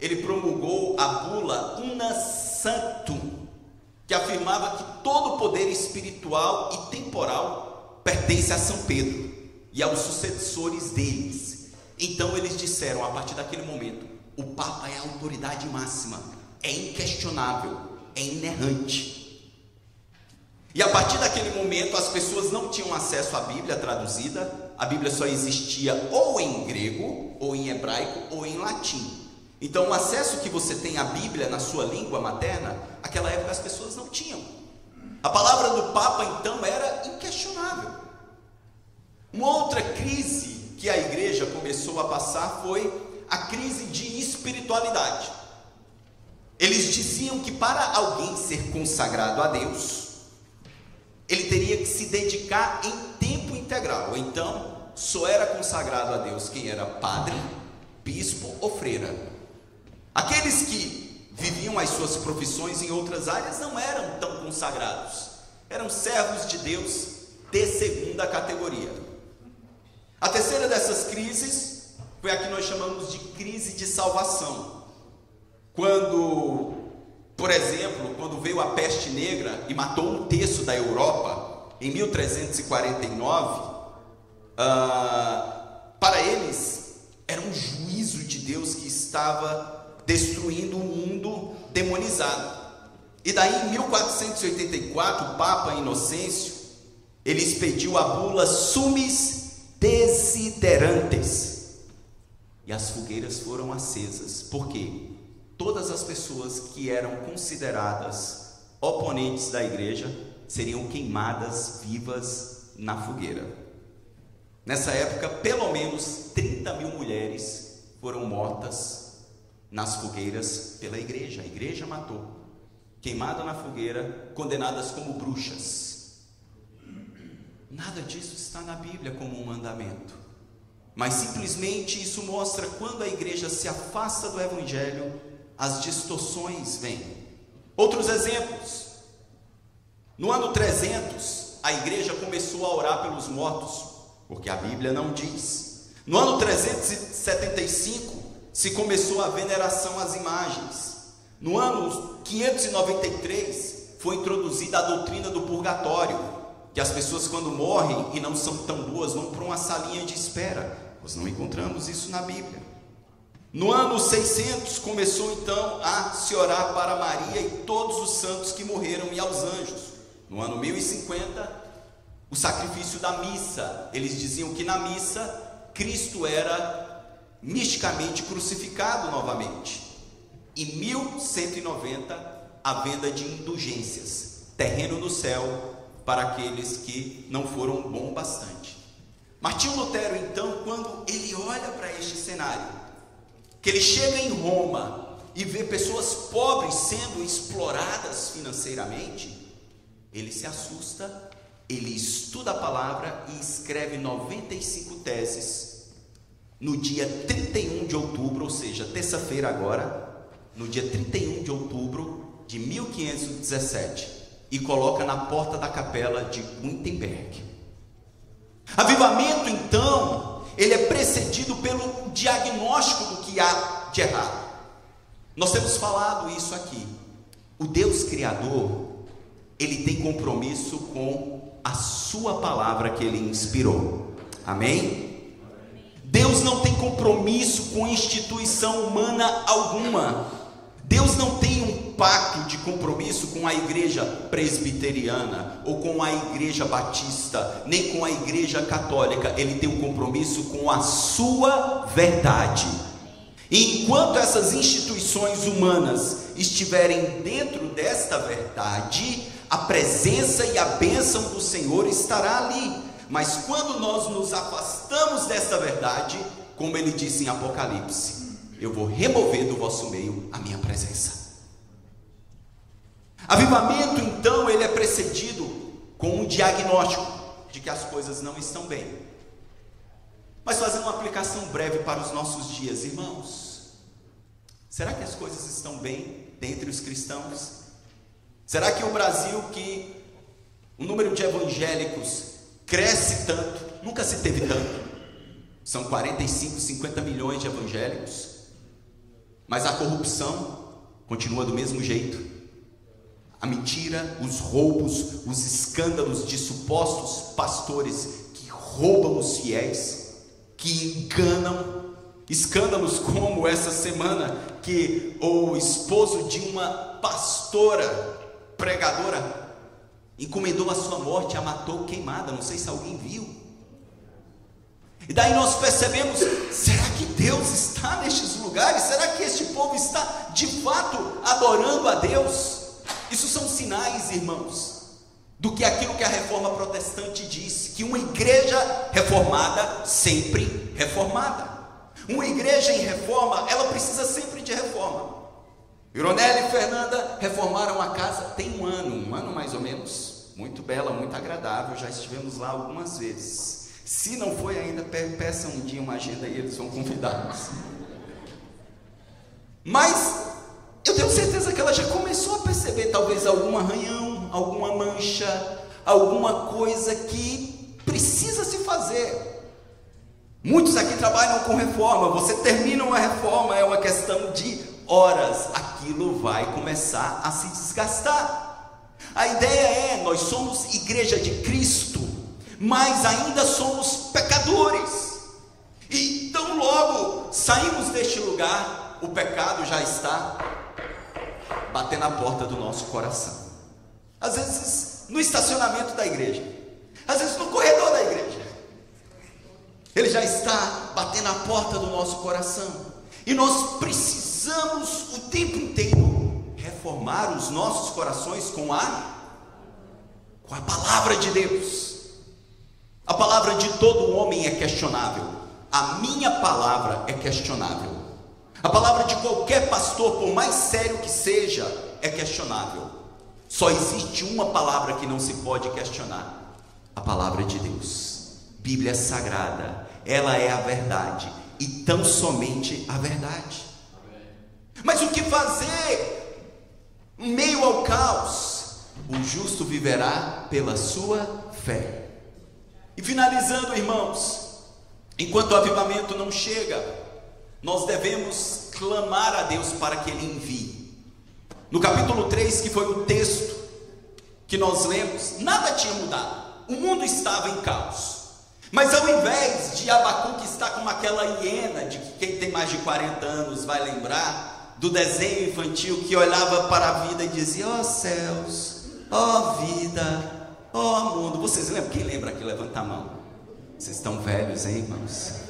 ele 0.00 0.22
promulgou 0.22 0.94
a 0.96 1.08
bula 1.08 1.80
Una 1.80 2.14
Sanctum, 2.14 3.48
que 4.06 4.14
afirmava 4.14 4.76
que 4.76 5.02
todo 5.02 5.34
o 5.34 5.38
poder 5.38 5.68
espiritual 5.68 6.70
e 6.72 6.96
temporal 6.96 8.00
pertence 8.04 8.52
a 8.52 8.58
São 8.58 8.84
Pedro 8.84 9.34
e 9.72 9.82
aos 9.82 9.98
sucessores 9.98 10.90
deles. 10.90 11.43
Então 11.98 12.36
eles 12.36 12.56
disseram, 12.56 13.04
a 13.04 13.10
partir 13.10 13.34
daquele 13.34 13.62
momento, 13.62 14.06
o 14.36 14.42
Papa 14.54 14.88
é 14.88 14.96
a 14.96 15.02
autoridade 15.02 15.66
máxima, 15.68 16.20
é 16.62 16.70
inquestionável, 16.70 17.78
é 18.16 18.22
inerrante. 18.22 19.24
E 20.74 20.82
a 20.82 20.88
partir 20.88 21.18
daquele 21.18 21.50
momento 21.50 21.96
as 21.96 22.08
pessoas 22.08 22.50
não 22.50 22.68
tinham 22.68 22.92
acesso 22.92 23.36
à 23.36 23.42
Bíblia 23.42 23.76
traduzida, 23.76 24.72
a 24.76 24.84
Bíblia 24.86 25.10
só 25.10 25.24
existia 25.24 26.08
ou 26.10 26.40
em 26.40 26.64
grego, 26.64 27.36
ou 27.38 27.54
em 27.54 27.68
hebraico, 27.68 28.34
ou 28.34 28.44
em 28.44 28.56
latim. 28.58 29.22
Então, 29.60 29.88
o 29.88 29.94
acesso 29.94 30.40
que 30.40 30.48
você 30.48 30.74
tem 30.74 30.98
à 30.98 31.04
Bíblia 31.04 31.48
na 31.48 31.60
sua 31.60 31.84
língua 31.84 32.20
materna, 32.20 32.76
aquela 33.02 33.30
época 33.30 33.52
as 33.52 33.60
pessoas 33.60 33.94
não 33.94 34.08
tinham. 34.08 34.42
A 35.22 35.30
palavra 35.30 35.80
do 35.80 35.92
Papa 35.92 36.24
então 36.38 36.62
era 36.64 37.06
inquestionável. 37.06 37.90
Uma 39.32 39.46
outra 39.46 39.80
crise 39.80 40.53
que 40.84 40.90
a 40.90 40.98
igreja 40.98 41.46
começou 41.46 41.98
a 41.98 42.08
passar 42.08 42.60
foi 42.62 42.92
a 43.30 43.38
crise 43.46 43.86
de 43.86 44.20
espiritualidade. 44.20 45.32
Eles 46.58 46.92
diziam 46.92 47.38
que 47.38 47.52
para 47.52 47.82
alguém 47.94 48.36
ser 48.36 48.70
consagrado 48.70 49.40
a 49.40 49.46
Deus, 49.46 50.08
ele 51.26 51.44
teria 51.44 51.78
que 51.78 51.86
se 51.86 52.08
dedicar 52.08 52.82
em 52.84 53.14
tempo 53.18 53.56
integral. 53.56 54.14
Então, 54.14 54.90
só 54.94 55.26
era 55.26 55.46
consagrado 55.46 56.12
a 56.12 56.18
Deus 56.18 56.50
quem 56.50 56.68
era 56.68 56.84
padre, 56.84 57.34
bispo 58.04 58.54
ou 58.60 58.78
freira. 58.78 59.08
Aqueles 60.14 60.64
que 60.64 61.30
viviam 61.32 61.78
as 61.78 61.88
suas 61.88 62.18
profissões 62.18 62.82
em 62.82 62.90
outras 62.90 63.26
áreas 63.26 63.58
não 63.58 63.78
eram 63.78 64.18
tão 64.20 64.44
consagrados. 64.44 65.30
Eram 65.70 65.88
servos 65.88 66.46
de 66.46 66.58
Deus 66.58 67.06
de 67.50 67.66
segunda 67.68 68.26
categoria. 68.26 69.13
A 70.20 70.28
terceira 70.28 70.68
dessas 70.68 71.08
crises 71.08 71.94
foi 72.20 72.30
a 72.30 72.36
que 72.36 72.48
nós 72.48 72.64
chamamos 72.64 73.12
de 73.12 73.18
crise 73.18 73.74
de 73.74 73.86
salvação. 73.86 74.84
Quando 75.74 76.84
por 77.36 77.50
exemplo, 77.50 78.14
quando 78.16 78.40
veio 78.40 78.60
a 78.60 78.70
peste 78.70 79.10
negra 79.10 79.64
e 79.68 79.74
matou 79.74 80.08
um 80.08 80.24
terço 80.26 80.62
da 80.62 80.74
Europa, 80.74 81.74
em 81.80 81.90
1349, 81.90 83.74
ah, 84.56 85.82
para 85.98 86.20
eles 86.22 86.94
era 87.26 87.40
um 87.40 87.52
juízo 87.52 88.18
de 88.24 88.38
Deus 88.38 88.74
que 88.76 88.86
estava 88.86 89.96
destruindo 90.06 90.76
o 90.76 90.84
mundo 90.84 91.54
demonizado. 91.72 92.62
E 93.24 93.32
daí 93.32 93.66
em 93.66 93.70
1484, 93.70 95.32
o 95.32 95.34
Papa 95.36 95.74
Inocêncio, 95.74 96.54
ele 97.24 97.42
expediu 97.42 97.98
a 97.98 98.02
bula 98.02 98.46
Sumis 98.46 99.43
Desiderantes. 99.78 101.52
E 102.66 102.72
as 102.72 102.90
fogueiras 102.90 103.40
foram 103.40 103.72
acesas. 103.72 104.42
Por 104.42 104.68
quê? 104.68 105.14
todas 105.56 105.90
as 105.90 106.02
pessoas 106.02 106.60
que 106.74 106.90
eram 106.90 107.16
consideradas 107.16 108.60
oponentes 108.80 109.50
da 109.50 109.64
igreja 109.64 110.10
seriam 110.48 110.86
queimadas 110.88 111.80
vivas 111.84 112.72
na 112.76 113.00
fogueira. 113.02 113.46
Nessa 114.66 114.90
época, 114.92 115.28
pelo 115.28 115.72
menos 115.72 116.32
30 116.34 116.74
mil 116.74 116.88
mulheres 116.90 117.84
foram 118.00 118.26
mortas 118.26 119.14
nas 119.70 119.96
fogueiras 119.96 120.76
pela 120.80 120.98
igreja. 120.98 121.42
A 121.42 121.46
igreja 121.46 121.86
matou, 121.86 122.24
queimada 123.00 123.44
na 123.44 123.54
fogueira, 123.54 124.32
condenadas 124.34 124.90
como 124.90 125.14
bruxas. 125.14 125.93
Nada 127.70 128.02
disso 128.02 128.34
está 128.34 128.60
na 128.60 128.74
Bíblia 128.74 129.12
como 129.12 129.40
um 129.40 129.46
mandamento. 129.46 130.14
Mas 130.94 131.14
simplesmente 131.14 132.00
isso 132.00 132.22
mostra 132.22 132.66
quando 132.66 133.02
a 133.02 133.08
igreja 133.08 133.48
se 133.48 133.66
afasta 133.66 134.28
do 134.30 134.40
Evangelho 134.40 135.20
as 135.56 135.82
distorções 135.82 136.76
vêm. 136.76 137.02
Outros 137.76 138.08
exemplos. 138.08 138.86
No 140.16 140.30
ano 140.30 140.52
300, 140.52 141.58
a 141.62 141.72
igreja 141.72 142.14
começou 142.14 142.64
a 142.66 142.74
orar 142.74 143.02
pelos 143.02 143.26
mortos, 143.26 143.84
porque 144.28 144.48
a 144.48 144.56
Bíblia 144.56 144.92
não 144.92 145.12
diz. 145.12 145.90
No 146.06 146.18
ano 146.18 146.38
375, 146.38 148.22
se 148.52 148.70
começou 148.72 149.22
a 149.22 149.30
veneração 149.30 149.98
às 149.98 150.14
imagens. 150.14 150.94
No 151.40 151.58
ano 151.58 152.20
593, 152.22 153.96
foi 153.98 154.16
introduzida 154.16 154.78
a 154.78 154.82
doutrina 154.82 155.30
do 155.30 155.42
purgatório, 155.42 156.18
que 156.74 156.80
as 156.80 156.90
pessoas 156.90 157.28
quando 157.28 157.50
morrem 157.50 158.10
e 158.14 158.20
não 158.20 158.34
são 158.34 158.56
tão 158.58 158.82
boas 158.90 159.12
vão 159.12 159.30
para 159.30 159.44
uma 159.44 159.56
salinha 159.56 160.04
de 160.04 160.12
espera. 160.12 160.76
Nós 161.00 161.14
não 161.14 161.28
encontramos 161.28 161.88
isso 161.88 162.10
na 162.10 162.20
Bíblia. 162.22 162.60
No 163.52 163.72
ano 163.72 164.00
600 164.00 164.80
começou 164.80 165.32
então 165.34 165.80
a 165.80 166.10
se 166.10 166.34
orar 166.34 166.74
para 166.74 166.96
Maria 166.96 167.40
e 167.40 167.50
todos 167.64 167.98
os 167.98 168.16
santos 168.16 168.50
que 168.50 168.64
morreram 168.64 169.12
e 169.12 169.20
aos 169.20 169.44
anjos. 169.44 169.94
No 170.28 170.40
ano 170.40 170.56
1050, 170.56 171.62
o 172.28 172.34
sacrifício 172.34 172.98
da 172.98 173.18
missa. 173.18 173.90
Eles 173.92 174.18
diziam 174.18 174.52
que 174.52 174.64
na 174.64 174.78
missa 174.78 175.70
Cristo 175.72 176.26
era 176.26 177.04
misticamente 177.40 178.24
crucificado 178.24 179.12
novamente. 179.12 179.80
Em 180.56 180.64
1190, 180.76 182.42
a 182.64 182.74
venda 182.82 183.12
de 183.12 183.24
indulgências, 183.24 184.46
terreno 184.56 184.98
no 184.98 185.10
céu 185.10 185.73
para 186.04 186.22
aqueles 186.22 186.78
que 186.78 187.26
não 187.30 187.46
foram 187.46 187.90
bom 187.90 188.12
bastante. 188.12 188.76
Martinho 189.40 189.76
Lutero, 189.76 190.16
então, 190.16 190.62
quando 190.64 191.04
ele 191.08 191.34
olha 191.34 191.68
para 191.72 191.92
este 191.92 192.16
cenário, 192.16 192.66
que 193.60 193.70
ele 193.70 193.80
chega 193.80 194.18
em 194.18 194.40
Roma 194.40 195.18
e 195.34 195.44
vê 195.44 195.64
pessoas 195.64 196.30
pobres 196.30 196.74
sendo 196.74 197.22
exploradas 197.22 198.30
financeiramente, 198.30 199.52
ele 200.12 200.32
se 200.32 200.46
assusta, 200.46 201.30
ele 201.68 201.94
estuda 201.94 202.52
a 202.52 202.58
palavra 202.58 203.24
e 203.34 203.40
escreve 203.40 203.96
95 203.96 204.96
teses 205.00 205.74
no 206.60 206.76
dia 206.76 207.06
31 207.26 207.86
de 207.86 207.96
outubro, 207.96 208.44
ou 208.44 208.50
seja, 208.50 208.84
terça-feira 208.86 209.48
agora, 209.48 210.26
no 210.56 210.68
dia 210.68 210.88
31 210.88 211.42
de 211.42 211.50
outubro 211.50 212.44
de 212.46 212.58
1517, 212.58 214.23
e 214.54 214.60
coloca 214.60 215.04
na 215.04 215.16
porta 215.16 215.58
da 215.58 215.66
capela 215.66 216.26
de 216.26 216.40
Wittenberg. 216.62 217.42
Avivamento, 218.76 219.48
então, 219.48 220.44
ele 220.56 220.72
é 220.72 220.86
precedido 220.86 221.56
pelo 221.56 222.10
diagnóstico 222.12 223.16
do 223.16 223.22
que 223.22 223.40
há 223.40 223.88
de 223.92 224.00
errado. 224.02 224.44
Nós 225.34 225.50
temos 225.50 225.76
falado 225.76 226.30
isso 226.30 226.54
aqui. 226.54 226.86
O 227.58 227.66
Deus 227.66 228.04
Criador, 228.04 228.90
ele 229.58 229.82
tem 229.82 229.96
compromisso 229.96 230.78
com 230.92 231.54
a 231.64 231.74
sua 231.74 232.34
palavra 232.40 232.90
que 232.90 233.02
ele 233.02 233.28
inspirou. 233.28 234.14
Amém? 234.46 235.34
Deus 236.04 236.44
não 236.44 236.60
tem 236.60 236.76
compromisso 236.76 237.72
com 237.72 237.88
instituição 237.88 238.86
humana 238.86 239.26
alguma. 239.48 240.43
Deus 240.84 241.16
não 241.16 241.38
tem 241.38 241.62
um 241.62 241.92
pacto 241.92 242.48
de 242.48 242.58
compromisso 242.58 243.28
com 243.28 243.46
a 243.46 243.54
igreja 243.54 244.04
presbiteriana 244.30 245.62
ou 245.64 245.80
com 245.80 246.02
a 246.02 246.12
igreja 246.12 246.64
batista, 246.64 247.62
nem 247.66 247.90
com 247.90 248.04
a 248.04 248.10
igreja 248.10 248.62
católica. 248.62 249.34
Ele 249.36 249.58
tem 249.58 249.68
um 249.68 249.80
compromisso 249.80 250.44
com 250.44 250.70
a 250.70 250.80
sua 250.82 251.86
verdade. 251.94 252.66
E 253.50 253.82
enquanto 253.82 254.18
essas 254.18 254.52
instituições 254.52 255.46
humanas 255.46 256.24
estiverem 256.36 257.22
dentro 257.22 257.66
desta 257.68 258.18
verdade, 258.18 259.28
a 259.48 259.58
presença 259.58 260.44
e 260.46 260.58
a 260.58 260.64
bênção 260.64 261.22
do 261.30 261.40
Senhor 261.40 261.86
estará 261.86 262.46
ali. 262.46 262.82
Mas 263.08 263.44
quando 263.46 263.78
nós 263.78 264.08
nos 264.10 264.32
afastamos 264.32 265.26
desta 265.26 265.58
verdade, 265.58 266.18
como 266.56 266.76
ele 266.76 266.90
disse 266.90 267.24
em 267.24 267.28
Apocalipse, 267.28 268.23
eu 268.60 268.72
vou 268.72 268.86
remover 268.86 269.46
do 269.46 269.56
vosso 269.56 269.90
meio 269.90 270.28
a 270.32 270.38
minha 270.38 270.58
presença. 270.58 271.24
Avivamento, 273.26 274.00
então, 274.00 274.50
ele 274.50 274.64
é 274.64 274.68
precedido 274.68 275.44
com 275.96 276.20
um 276.20 276.26
diagnóstico 276.26 277.06
de 277.50 277.60
que 277.60 277.70
as 277.70 277.84
coisas 277.84 278.20
não 278.20 278.36
estão 278.36 278.66
bem. 278.66 278.98
Mas 280.44 280.58
fazendo 280.58 280.82
uma 280.82 280.96
aplicação 280.96 281.46
breve 281.46 281.78
para 281.78 282.00
os 282.00 282.12
nossos 282.12 282.54
dias, 282.54 282.84
irmãos. 282.84 283.72
Será 284.68 284.92
que 284.92 285.02
as 285.02 285.14
coisas 285.14 285.46
estão 285.56 285.78
bem 285.78 286.34
dentre 286.40 286.68
os 286.68 286.80
cristãos? 286.80 287.62
Será 288.46 288.72
que 288.72 288.84
o 288.84 288.92
Brasil, 288.92 289.40
que 289.52 290.04
o 290.76 290.84
número 290.84 291.14
de 291.14 291.22
evangélicos 291.22 292.34
cresce 292.66 293.24
tanto, 293.26 293.84
nunca 293.84 294.04
se 294.04 294.16
teve 294.16 294.46
tanto? 294.46 294.84
São 295.64 295.84
45, 295.84 296.60
50 296.60 297.00
milhões 297.00 297.40
de 297.40 297.46
evangélicos. 297.46 298.33
Mas 299.46 299.66
a 299.66 299.72
corrupção 299.74 300.64
continua 301.06 301.44
do 301.44 301.54
mesmo 301.54 301.82
jeito. 301.82 302.18
A 303.40 303.46
mentira, 303.46 304.18
os 304.22 304.40
roubos, 304.40 305.26
os 305.26 305.46
escândalos 305.46 306.26
de 306.26 306.38
supostos 306.38 307.34
pastores 307.34 308.30
que 308.32 308.48
roubam 308.48 309.18
os 309.18 309.38
fiéis, 309.38 310.16
que 310.56 310.98
enganam. 310.98 311.84
Escândalos 312.28 313.00
como 313.00 313.46
essa 313.46 313.70
semana 313.70 314.34
que 314.62 315.14
o 315.20 315.54
esposo 315.58 316.24
de 316.26 316.40
uma 316.40 316.98
pastora 317.02 317.86
pregadora 318.56 319.44
encomendou 320.18 320.70
a 320.70 320.74
sua 320.74 321.00
morte, 321.00 321.36
a 321.36 321.42
matou 321.42 321.84
queimada. 321.84 322.32
Não 322.32 322.40
sei 322.40 322.56
se 322.56 322.70
alguém 322.70 322.96
viu. 322.96 323.43
E 325.08 325.12
daí 325.12 325.34
nós 325.34 325.56
percebemos: 325.56 326.18
será 326.52 326.84
que 326.96 327.04
Deus 327.06 327.50
está 327.50 327.96
nestes 327.96 328.36
lugares? 328.36 328.82
Será 328.82 329.08
que 329.08 329.22
este 329.22 329.46
povo 329.46 329.74
está 329.74 330.30
de 330.34 330.46
fato 330.62 331.20
adorando 331.24 331.88
a 331.88 331.96
Deus? 331.96 332.62
Isso 333.10 333.26
são 333.28 333.48
sinais, 333.48 334.10
irmãos, 334.10 334.82
do 335.38 335.52
que 335.52 335.64
aquilo 335.64 335.94
que 335.94 336.04
a 336.04 336.08
reforma 336.08 336.50
protestante 336.50 337.26
diz: 337.26 337.72
que 337.76 337.84
uma 337.84 337.98
igreja 337.98 338.88
reformada 338.92 339.84
sempre 339.86 340.72
reformada. 340.76 341.54
Uma 342.08 342.26
igreja 342.26 342.72
em 342.72 342.80
reforma, 342.80 343.46
ela 343.48 343.68
precisa 343.68 344.04
sempre 344.04 344.42
de 344.42 344.52
reforma. 344.52 345.24
Ironelli 345.94 346.48
e 346.48 346.50
Fernanda 346.50 347.18
reformaram 347.20 347.80
a 347.80 347.90
casa 347.90 348.30
tem 348.30 348.60
um 348.60 348.66
ano, 348.66 349.08
um 349.08 349.14
ano 349.14 349.32
mais 349.32 349.54
ou 349.54 349.60
menos. 349.60 350.32
Muito 350.36 350.60
bela, 350.62 350.92
muito 350.92 351.14
agradável. 351.14 351.76
Já 351.76 351.88
estivemos 351.88 352.36
lá 352.36 352.48
algumas 352.48 352.98
vezes. 352.98 353.63
Se 353.84 354.16
não 354.16 354.34
foi 354.36 354.58
ainda, 354.58 354.82
peça 354.82 355.48
um 355.48 355.60
dia 355.60 355.80
uma 355.80 355.94
agenda 355.94 356.26
e 356.26 356.38
eles 356.38 356.56
vão 356.56 356.70
convidar-nos. 356.70 357.50
Mas 359.62 360.24
eu 360.86 360.94
tenho 360.94 361.10
certeza 361.10 361.52
que 361.52 361.60
ela 361.60 361.72
já 361.72 361.86
começou 361.88 362.36
a 362.36 362.38
perceber 362.38 362.86
talvez 362.86 363.26
algum 363.26 363.56
arranhão, 363.58 364.30
alguma 364.32 364.74
mancha, 364.74 365.58
alguma 365.84 366.46
coisa 366.46 366.94
que 366.94 367.76
precisa 367.84 368.44
se 368.44 368.58
fazer. 368.58 369.34
Muitos 370.42 370.76
aqui 370.76 370.96
trabalham 370.96 371.40
com 371.40 371.56
reforma. 371.56 372.10
Você 372.20 372.34
termina 372.42 372.84
uma 372.84 372.98
reforma, 372.98 373.56
é 373.56 373.64
uma 373.64 373.78
questão 373.78 374.32
de 374.32 374.60
horas. 374.86 375.48
Aquilo 375.54 376.20
vai 376.20 376.52
começar 376.52 377.20
a 377.24 377.30
se 377.30 377.48
desgastar. 377.48 378.90
A 379.14 379.26
ideia 379.26 379.66
é: 379.66 380.02
nós 380.02 380.20
somos 380.20 380.74
igreja 380.74 381.18
de 381.18 381.42
Cristo, 381.42 382.03
mas 382.64 383.04
ainda 383.04 383.44
somos 383.44 384.10
pecadores. 384.12 385.20
E 385.90 386.30
tão 386.32 386.56
logo 386.56 387.32
saímos 387.32 387.88
deste 387.88 388.20
lugar, 388.20 388.98
o 389.02 389.08
pecado 389.08 389.66
já 389.66 389.82
está 389.82 390.38
batendo 391.72 392.00
na 392.00 392.10
porta 392.10 392.46
do 392.46 392.56
nosso 392.56 392.86
coração. 392.86 393.34
Às 394.18 394.36
vezes 394.36 395.04
no 395.10 395.20
estacionamento 395.20 395.94
da 395.94 396.06
igreja, 396.06 396.42
às 397.06 397.18
vezes 397.18 397.36
no 397.36 397.46
corredor 397.48 397.90
da 397.90 398.02
igreja. 398.02 398.44
Ele 399.94 400.08
já 400.08 400.24
está 400.24 400.92
batendo 400.94 401.28
a 401.28 401.34
porta 401.34 401.78
do 401.78 401.86
nosso 401.88 402.16
coração. 402.16 402.94
E 403.26 403.34
nós 403.34 403.78
precisamos 403.78 405.14
o 405.16 405.20
tempo 405.30 405.56
inteiro 405.56 406.54
reformar 406.56 407.36
os 407.36 407.50
nossos 407.50 407.90
corações 407.90 408.50
com 408.50 408.72
a 408.72 409.12
com 410.46 410.54
a 410.54 410.60
palavra 410.60 411.16
de 411.16 411.30
Deus. 411.30 411.93
A 413.06 413.12
palavra 413.12 413.56
de 413.56 413.68
todo 413.74 414.16
homem 414.16 414.46
é 414.46 414.52
questionável. 414.52 415.24
A 415.70 415.98
minha 415.98 416.30
palavra 416.30 417.04
é 417.06 417.12
questionável. 417.12 417.90
A 418.62 418.68
palavra 418.70 419.04
de 419.04 419.16
qualquer 419.16 419.68
pastor, 419.68 420.20
por 420.20 420.32
mais 420.32 420.54
sério 420.54 420.98
que 420.98 421.10
seja, 421.10 421.66
é 422.00 422.08
questionável. 422.08 422.90
Só 423.46 423.70
existe 423.70 424.24
uma 424.24 424.46
palavra 424.46 424.94
que 424.94 425.06
não 425.06 425.20
se 425.20 425.34
pode 425.34 425.68
questionar: 425.70 426.56
a 426.96 427.00
palavra 427.00 427.44
de 427.44 427.58
Deus. 427.58 428.14
Bíblia 428.60 428.94
Sagrada, 428.94 429.86
ela 430.06 430.36
é 430.36 430.50
a 430.50 430.62
verdade 430.62 431.30
e 431.60 431.66
tão 431.84 432.02
somente 432.02 432.86
a 432.88 432.96
verdade. 432.96 433.64
Mas 434.82 435.02
o 435.02 435.08
que 435.08 435.22
fazer 435.22 436.46
em 437.18 437.32
meio 437.32 437.62
ao 437.62 437.82
caos? 437.82 438.64
O 439.08 439.22
justo 439.22 439.64
viverá 439.64 440.46
pela 440.48 440.76
sua 440.76 441.50
fé. 441.64 442.03
E 442.96 443.02
finalizando, 443.02 443.76
irmãos, 443.76 444.64
enquanto 445.18 445.52
o 445.52 445.56
avivamento 445.56 446.16
não 446.16 446.30
chega, 446.30 446.82
nós 447.62 447.86
devemos 447.86 448.70
clamar 448.72 449.34
a 449.34 449.42
Deus 449.44 449.72
para 449.72 449.96
que 449.96 450.10
Ele 450.10 450.36
envie. 450.36 450.94
No 451.70 451.80
capítulo 451.80 452.28
3, 452.28 452.60
que 452.60 452.70
foi 452.70 452.86
o 452.86 453.04
texto 453.04 453.54
que 454.46 454.58
nós 454.58 454.84
lemos, 454.84 455.40
nada 455.40 455.72
tinha 455.72 455.94
mudado, 455.94 456.44
o 456.68 456.74
mundo 456.74 457.04
estava 457.04 457.48
em 457.50 457.60
caos. 457.62 458.24
Mas 458.70 458.92
ao 458.94 459.08
invés 459.08 459.78
de 459.78 459.88
Abacuque 459.90 460.44
estar 460.44 460.70
com 460.70 460.88
aquela 460.88 461.40
hiena, 461.40 461.84
de 461.86 461.98
que 461.98 462.12
quem 462.18 462.38
tem 462.38 462.50
mais 462.50 462.70
de 462.70 462.78
40 462.78 463.24
anos 463.24 463.64
vai 463.64 463.82
lembrar, 463.84 464.74
do 464.78 464.90
desenho 464.90 465.48
infantil 465.48 466.04
que 466.06 466.16
olhava 466.16 466.68
para 466.68 466.88
a 466.88 466.92
vida 467.04 467.24
e 467.24 467.28
dizia: 467.28 467.68
Ó 467.68 467.80
oh, 467.80 467.84
céus, 467.84 468.82
ó 469.10 469.38
oh, 469.38 469.64
vida, 469.64 470.43
oh, 470.74 471.16
mundo. 471.16 471.38
Vocês 471.38 471.70
lembram? 471.70 471.90
Quem 471.90 472.02
lembra 472.02 472.30
aqui? 472.30 472.44
Levanta 472.44 472.80
a 472.80 472.84
mão. 472.84 473.10
Vocês 473.78 473.96
estão 473.96 474.20
velhos, 474.20 474.66
hein, 474.66 474.78
irmãos? 474.78 475.44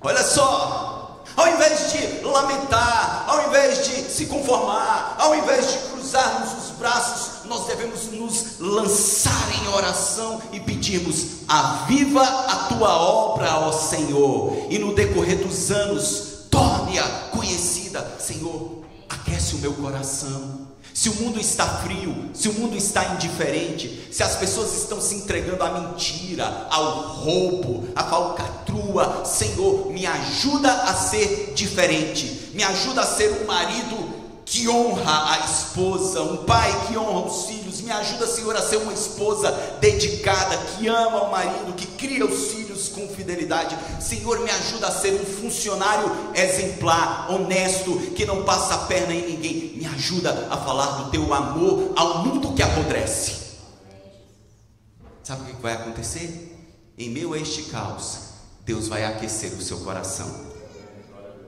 Olha 0.00 0.22
só, 0.22 1.24
ao 1.36 1.48
invés 1.48 1.92
de 1.92 2.24
lamentar, 2.24 3.24
ao 3.28 3.48
invés 3.48 3.86
de 3.86 4.10
se 4.10 4.26
conformar, 4.26 5.16
ao 5.18 5.34
invés 5.34 5.72
de 5.72 5.78
cruzarmos 5.90 6.52
os 6.52 6.76
braços, 6.76 7.44
nós 7.46 7.66
devemos 7.66 8.10
nos 8.12 8.58
lançar 8.60 9.48
em 9.60 9.68
oração 9.68 10.40
e 10.52 10.60
pedirmos: 10.60 11.42
aviva 11.48 12.22
a 12.22 12.68
tua 12.68 12.96
obra, 12.96 13.58
ó 13.58 13.72
Senhor, 13.72 14.66
e 14.70 14.78
no 14.78 14.94
decorrer 14.94 15.38
dos 15.38 15.70
anos, 15.70 16.46
torne-a 16.50 17.04
conhecida, 17.30 18.16
Senhor, 18.18 18.82
aquece 19.08 19.56
o 19.56 19.58
meu 19.58 19.72
coração. 19.74 20.65
Se 20.96 21.10
o 21.10 21.14
mundo 21.16 21.38
está 21.38 21.66
frio, 21.82 22.30
se 22.32 22.48
o 22.48 22.54
mundo 22.54 22.74
está 22.74 23.04
indiferente, 23.12 24.08
se 24.10 24.22
as 24.22 24.36
pessoas 24.36 24.74
estão 24.74 24.98
se 24.98 25.16
entregando 25.16 25.62
à 25.62 25.78
mentira, 25.78 26.66
ao 26.70 27.08
roubo, 27.08 27.86
à 27.94 28.02
falcatrua, 28.02 29.22
Senhor, 29.26 29.92
me 29.92 30.06
ajuda 30.06 30.72
a 30.72 30.94
ser 30.94 31.52
diferente, 31.54 32.50
me 32.54 32.64
ajuda 32.64 33.02
a 33.02 33.06
ser 33.06 33.42
um 33.42 33.44
marido 33.44 34.25
que 34.46 34.68
honra 34.68 35.32
a 35.32 35.44
esposa, 35.44 36.22
um 36.22 36.44
pai 36.44 36.86
que 36.86 36.96
honra 36.96 37.26
os 37.26 37.46
filhos. 37.46 37.80
Me 37.80 37.90
ajuda, 37.90 38.28
Senhor, 38.28 38.54
a 38.54 38.62
ser 38.62 38.76
uma 38.76 38.92
esposa 38.92 39.50
dedicada, 39.80 40.56
que 40.56 40.86
ama 40.86 41.24
o 41.24 41.30
marido, 41.32 41.74
que 41.74 41.86
cria 41.86 42.24
os 42.24 42.52
filhos 42.52 42.88
com 42.88 43.08
fidelidade. 43.08 43.76
Senhor, 44.00 44.38
me 44.38 44.50
ajuda 44.50 44.86
a 44.86 44.92
ser 44.92 45.20
um 45.20 45.24
funcionário 45.24 46.10
exemplar, 46.32 47.28
honesto, 47.28 47.98
que 48.14 48.24
não 48.24 48.44
passa 48.44 48.74
a 48.74 48.78
perna 48.78 49.12
em 49.12 49.32
ninguém. 49.32 49.72
Me 49.76 49.86
ajuda 49.86 50.46
a 50.48 50.56
falar 50.56 51.02
do 51.02 51.10
teu 51.10 51.34
amor 51.34 51.92
ao 51.96 52.24
mundo 52.24 52.54
que 52.54 52.62
apodrece. 52.62 53.46
Sabe 55.24 55.42
o 55.42 55.54
que 55.56 55.60
vai 55.60 55.72
acontecer? 55.72 56.56
Em 56.96 57.10
meio 57.10 57.34
a 57.34 57.38
este 57.38 57.64
caos, 57.64 58.18
Deus 58.64 58.86
vai 58.86 59.04
aquecer 59.04 59.52
o 59.52 59.60
seu 59.60 59.80
coração. 59.80 60.55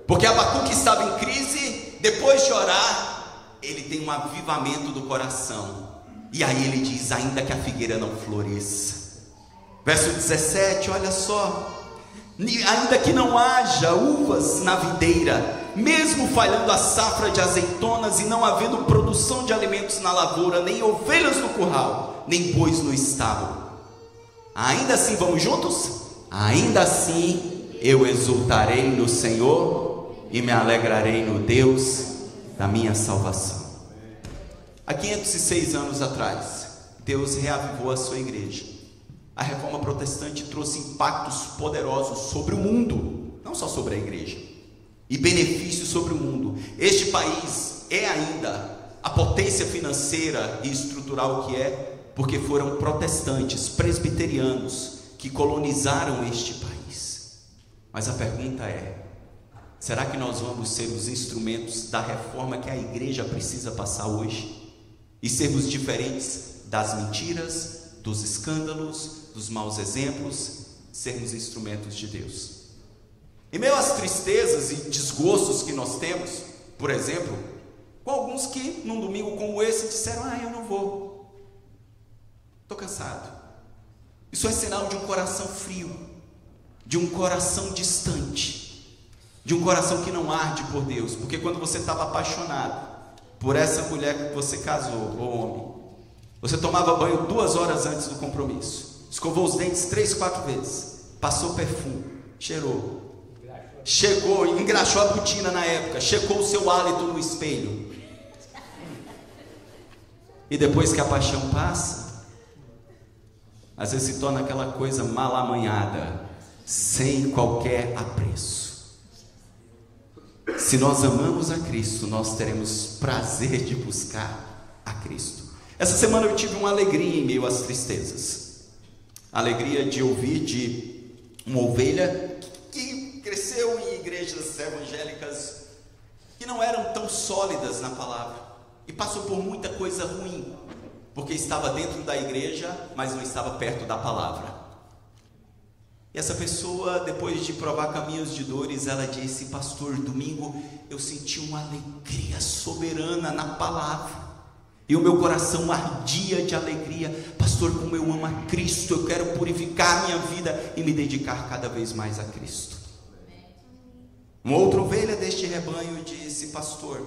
Porque 0.08 0.24
Abacuque 0.24 0.72
estava 0.72 1.04
em 1.04 1.18
crise, 1.18 1.98
depois 2.00 2.46
de 2.46 2.50
orar, 2.50 3.24
ele 3.62 3.82
tem 3.82 4.02
um 4.02 4.10
avivamento 4.10 4.90
do 4.90 5.02
coração. 5.02 5.86
E 6.32 6.42
aí 6.42 6.64
ele 6.66 6.78
diz: 6.78 7.12
ainda 7.12 7.42
que 7.42 7.52
a 7.52 7.56
figueira 7.56 7.98
não 7.98 8.16
floresça. 8.16 9.26
Verso 9.84 10.08
17, 10.08 10.90
olha 10.90 11.12
só. 11.12 11.74
Ainda 12.38 12.96
que 12.98 13.12
não 13.12 13.36
haja 13.36 13.92
uvas 13.92 14.62
na 14.62 14.76
videira, 14.76 15.72
mesmo 15.76 16.28
falhando 16.28 16.72
a 16.72 16.78
safra 16.78 17.30
de 17.30 17.40
azeitonas 17.42 18.20
e 18.20 18.24
não 18.24 18.42
havendo 18.44 18.84
produção 18.84 19.44
de 19.44 19.52
alimentos 19.52 20.00
na 20.00 20.12
lavoura, 20.12 20.62
nem 20.62 20.82
ovelhas 20.82 21.36
no 21.36 21.50
curral, 21.50 22.24
nem 22.26 22.52
bois 22.52 22.78
no 22.78 22.94
estábulo. 22.94 23.72
Ainda 24.54 24.94
assim, 24.94 25.16
vamos 25.16 25.42
juntos? 25.42 25.90
Ainda 26.30 26.80
assim 26.80 27.76
eu 27.82 28.06
exultarei 28.06 28.88
no 28.88 29.08
Senhor 29.08 29.87
e 30.30 30.42
me 30.42 30.52
alegrarei 30.52 31.24
no 31.24 31.40
Deus 31.40 32.16
da 32.58 32.66
minha 32.66 32.94
salvação. 32.94 33.68
Há 34.86 34.94
506 34.94 35.74
anos 35.74 36.02
atrás, 36.02 36.66
Deus 37.04 37.36
reavivou 37.36 37.90
a 37.90 37.96
sua 37.96 38.18
igreja. 38.18 38.64
A 39.34 39.42
reforma 39.42 39.78
protestante 39.78 40.44
trouxe 40.44 40.78
impactos 40.78 41.56
poderosos 41.58 42.30
sobre 42.30 42.54
o 42.54 42.58
mundo, 42.58 43.40
não 43.44 43.54
só 43.54 43.68
sobre 43.68 43.94
a 43.94 43.98
igreja, 43.98 44.36
e 45.08 45.16
benefícios 45.16 45.88
sobre 45.88 46.12
o 46.12 46.16
mundo. 46.16 46.58
Este 46.78 47.10
país 47.10 47.86
é 47.88 48.06
ainda 48.06 48.78
a 49.02 49.10
potência 49.10 49.64
financeira 49.66 50.60
e 50.64 50.70
estrutural 50.70 51.46
que 51.46 51.56
é, 51.56 51.96
porque 52.14 52.38
foram 52.38 52.76
protestantes, 52.76 53.68
presbiterianos, 53.68 54.98
que 55.16 55.30
colonizaram 55.30 56.26
este 56.26 56.54
país. 56.54 57.38
Mas 57.92 58.08
a 58.08 58.12
pergunta 58.12 58.64
é: 58.64 59.07
Será 59.80 60.06
que 60.06 60.16
nós 60.16 60.40
vamos 60.40 60.70
ser 60.70 60.86
os 60.86 61.08
instrumentos 61.08 61.88
da 61.90 62.00
reforma 62.00 62.58
que 62.58 62.68
a 62.68 62.76
igreja 62.76 63.24
precisa 63.24 63.70
passar 63.70 64.08
hoje? 64.08 64.74
E 65.22 65.28
sermos 65.28 65.70
diferentes 65.70 66.62
das 66.66 66.94
mentiras, 66.94 67.92
dos 68.02 68.22
escândalos, 68.22 69.28
dos 69.34 69.48
maus 69.48 69.78
exemplos, 69.78 70.66
sermos 70.92 71.32
instrumentos 71.32 71.94
de 71.94 72.06
Deus. 72.08 72.58
Em 73.52 73.58
meio 73.58 73.74
às 73.74 73.92
tristezas 73.92 74.70
e 74.72 74.90
desgostos 74.90 75.62
que 75.62 75.72
nós 75.72 75.98
temos, 75.98 76.42
por 76.76 76.90
exemplo, 76.90 77.36
com 78.04 78.10
alguns 78.10 78.46
que 78.46 78.82
num 78.84 79.00
domingo 79.00 79.36
como 79.36 79.62
esse 79.62 79.86
disseram: 79.88 80.24
Ah, 80.24 80.40
eu 80.42 80.50
não 80.50 80.64
vou. 80.64 81.32
Estou 82.62 82.76
cansado. 82.76 83.32
Isso 84.30 84.46
é 84.46 84.52
sinal 84.52 84.88
de 84.88 84.96
um 84.96 85.06
coração 85.06 85.46
frio, 85.46 85.90
de 86.84 86.98
um 86.98 87.08
coração 87.08 87.72
distante, 87.72 88.67
de 89.48 89.54
um 89.54 89.62
coração 89.62 90.02
que 90.02 90.10
não 90.10 90.30
arde 90.30 90.62
por 90.64 90.82
Deus. 90.82 91.14
Porque 91.14 91.38
quando 91.38 91.58
você 91.58 91.78
estava 91.78 92.02
apaixonado 92.02 92.86
por 93.40 93.56
essa 93.56 93.80
mulher 93.84 94.28
que 94.28 94.34
você 94.34 94.58
casou, 94.58 95.16
ou 95.18 95.38
homem, 95.38 95.74
você 96.38 96.58
tomava 96.58 96.96
banho 96.96 97.26
duas 97.26 97.56
horas 97.56 97.86
antes 97.86 98.08
do 98.08 98.16
compromisso, 98.16 99.06
escovou 99.10 99.46
os 99.46 99.56
dentes 99.56 99.86
três, 99.86 100.12
quatro 100.12 100.42
vezes, 100.42 101.14
passou 101.18 101.54
perfume, 101.54 102.04
cheirou, 102.38 103.24
chegou, 103.86 104.46
engraxou 104.46 105.00
a 105.00 105.14
botina 105.14 105.50
na 105.50 105.64
época, 105.64 105.98
checou 105.98 106.40
o 106.40 106.46
seu 106.46 106.70
hálito 106.70 107.04
no 107.04 107.18
espelho. 107.18 107.90
E 110.50 110.58
depois 110.58 110.92
que 110.92 111.00
a 111.00 111.06
paixão 111.06 111.48
passa, 111.48 112.26
às 113.74 113.92
vezes 113.92 114.14
se 114.14 114.20
torna 114.20 114.40
aquela 114.40 114.72
coisa 114.72 115.04
mal 115.04 115.34
amanhada, 115.34 116.20
sem 116.66 117.30
qualquer 117.30 117.96
apreço. 117.96 118.57
Se 120.56 120.78
nós 120.78 121.04
amamos 121.04 121.50
a 121.50 121.58
Cristo, 121.58 122.06
nós 122.06 122.36
teremos 122.36 122.96
prazer 123.00 123.64
de 123.64 123.74
buscar 123.74 124.80
a 124.84 124.94
Cristo. 124.94 125.44
Essa 125.78 125.96
semana 125.96 126.26
eu 126.26 126.34
tive 126.34 126.56
uma 126.56 126.70
alegria 126.70 127.20
em 127.20 127.24
meio 127.24 127.44
às 127.44 127.62
tristezas. 127.62 128.68
Alegria 129.32 129.84
de 129.84 130.02
ouvir 130.02 130.40
de 130.40 131.12
uma 131.46 131.60
ovelha 131.60 132.38
que 132.72 133.20
cresceu 133.22 133.78
em 133.78 133.96
igrejas 133.96 134.58
evangélicas 134.58 135.66
que 136.38 136.46
não 136.46 136.62
eram 136.62 136.92
tão 136.92 137.08
sólidas 137.08 137.80
na 137.80 137.90
palavra 137.90 138.40
e 138.86 138.92
passou 138.92 139.24
por 139.24 139.38
muita 139.42 139.68
coisa 139.70 140.06
ruim, 140.06 140.56
porque 141.14 141.34
estava 141.34 141.70
dentro 141.70 142.02
da 142.02 142.16
igreja, 142.16 142.74
mas 142.96 143.14
não 143.14 143.22
estava 143.22 143.58
perto 143.58 143.84
da 143.84 143.98
palavra. 143.98 144.57
E 146.14 146.18
essa 146.18 146.34
pessoa, 146.34 147.00
depois 147.00 147.44
de 147.44 147.52
provar 147.52 147.92
caminhos 147.92 148.34
de 148.34 148.44
dores, 148.44 148.86
ela 148.86 149.06
disse: 149.06 149.46
Pastor, 149.46 149.94
domingo 149.96 150.62
eu 150.88 150.98
senti 150.98 151.38
uma 151.40 151.60
alegria 151.60 152.40
soberana 152.40 153.30
na 153.30 153.54
palavra. 153.54 154.28
E 154.88 154.96
o 154.96 155.00
meu 155.00 155.18
coração 155.18 155.70
ardia 155.70 156.46
de 156.46 156.54
alegria, 156.54 157.10
pastor, 157.36 157.70
como 157.78 157.94
eu 157.94 158.02
amo 158.04 158.24
a 158.24 158.32
Cristo, 158.46 158.94
eu 158.94 159.04
quero 159.04 159.36
purificar 159.36 160.06
minha 160.06 160.16
vida 160.16 160.72
e 160.78 160.82
me 160.82 160.94
dedicar 160.94 161.46
cada 161.50 161.68
vez 161.68 161.92
mais 161.92 162.18
a 162.18 162.24
Cristo. 162.24 162.78
Uma 164.42 164.56
outra 164.56 164.80
ovelha 164.80 165.14
deste 165.14 165.44
rebanho 165.44 166.02
disse: 166.04 166.46
Pastor, 166.46 167.02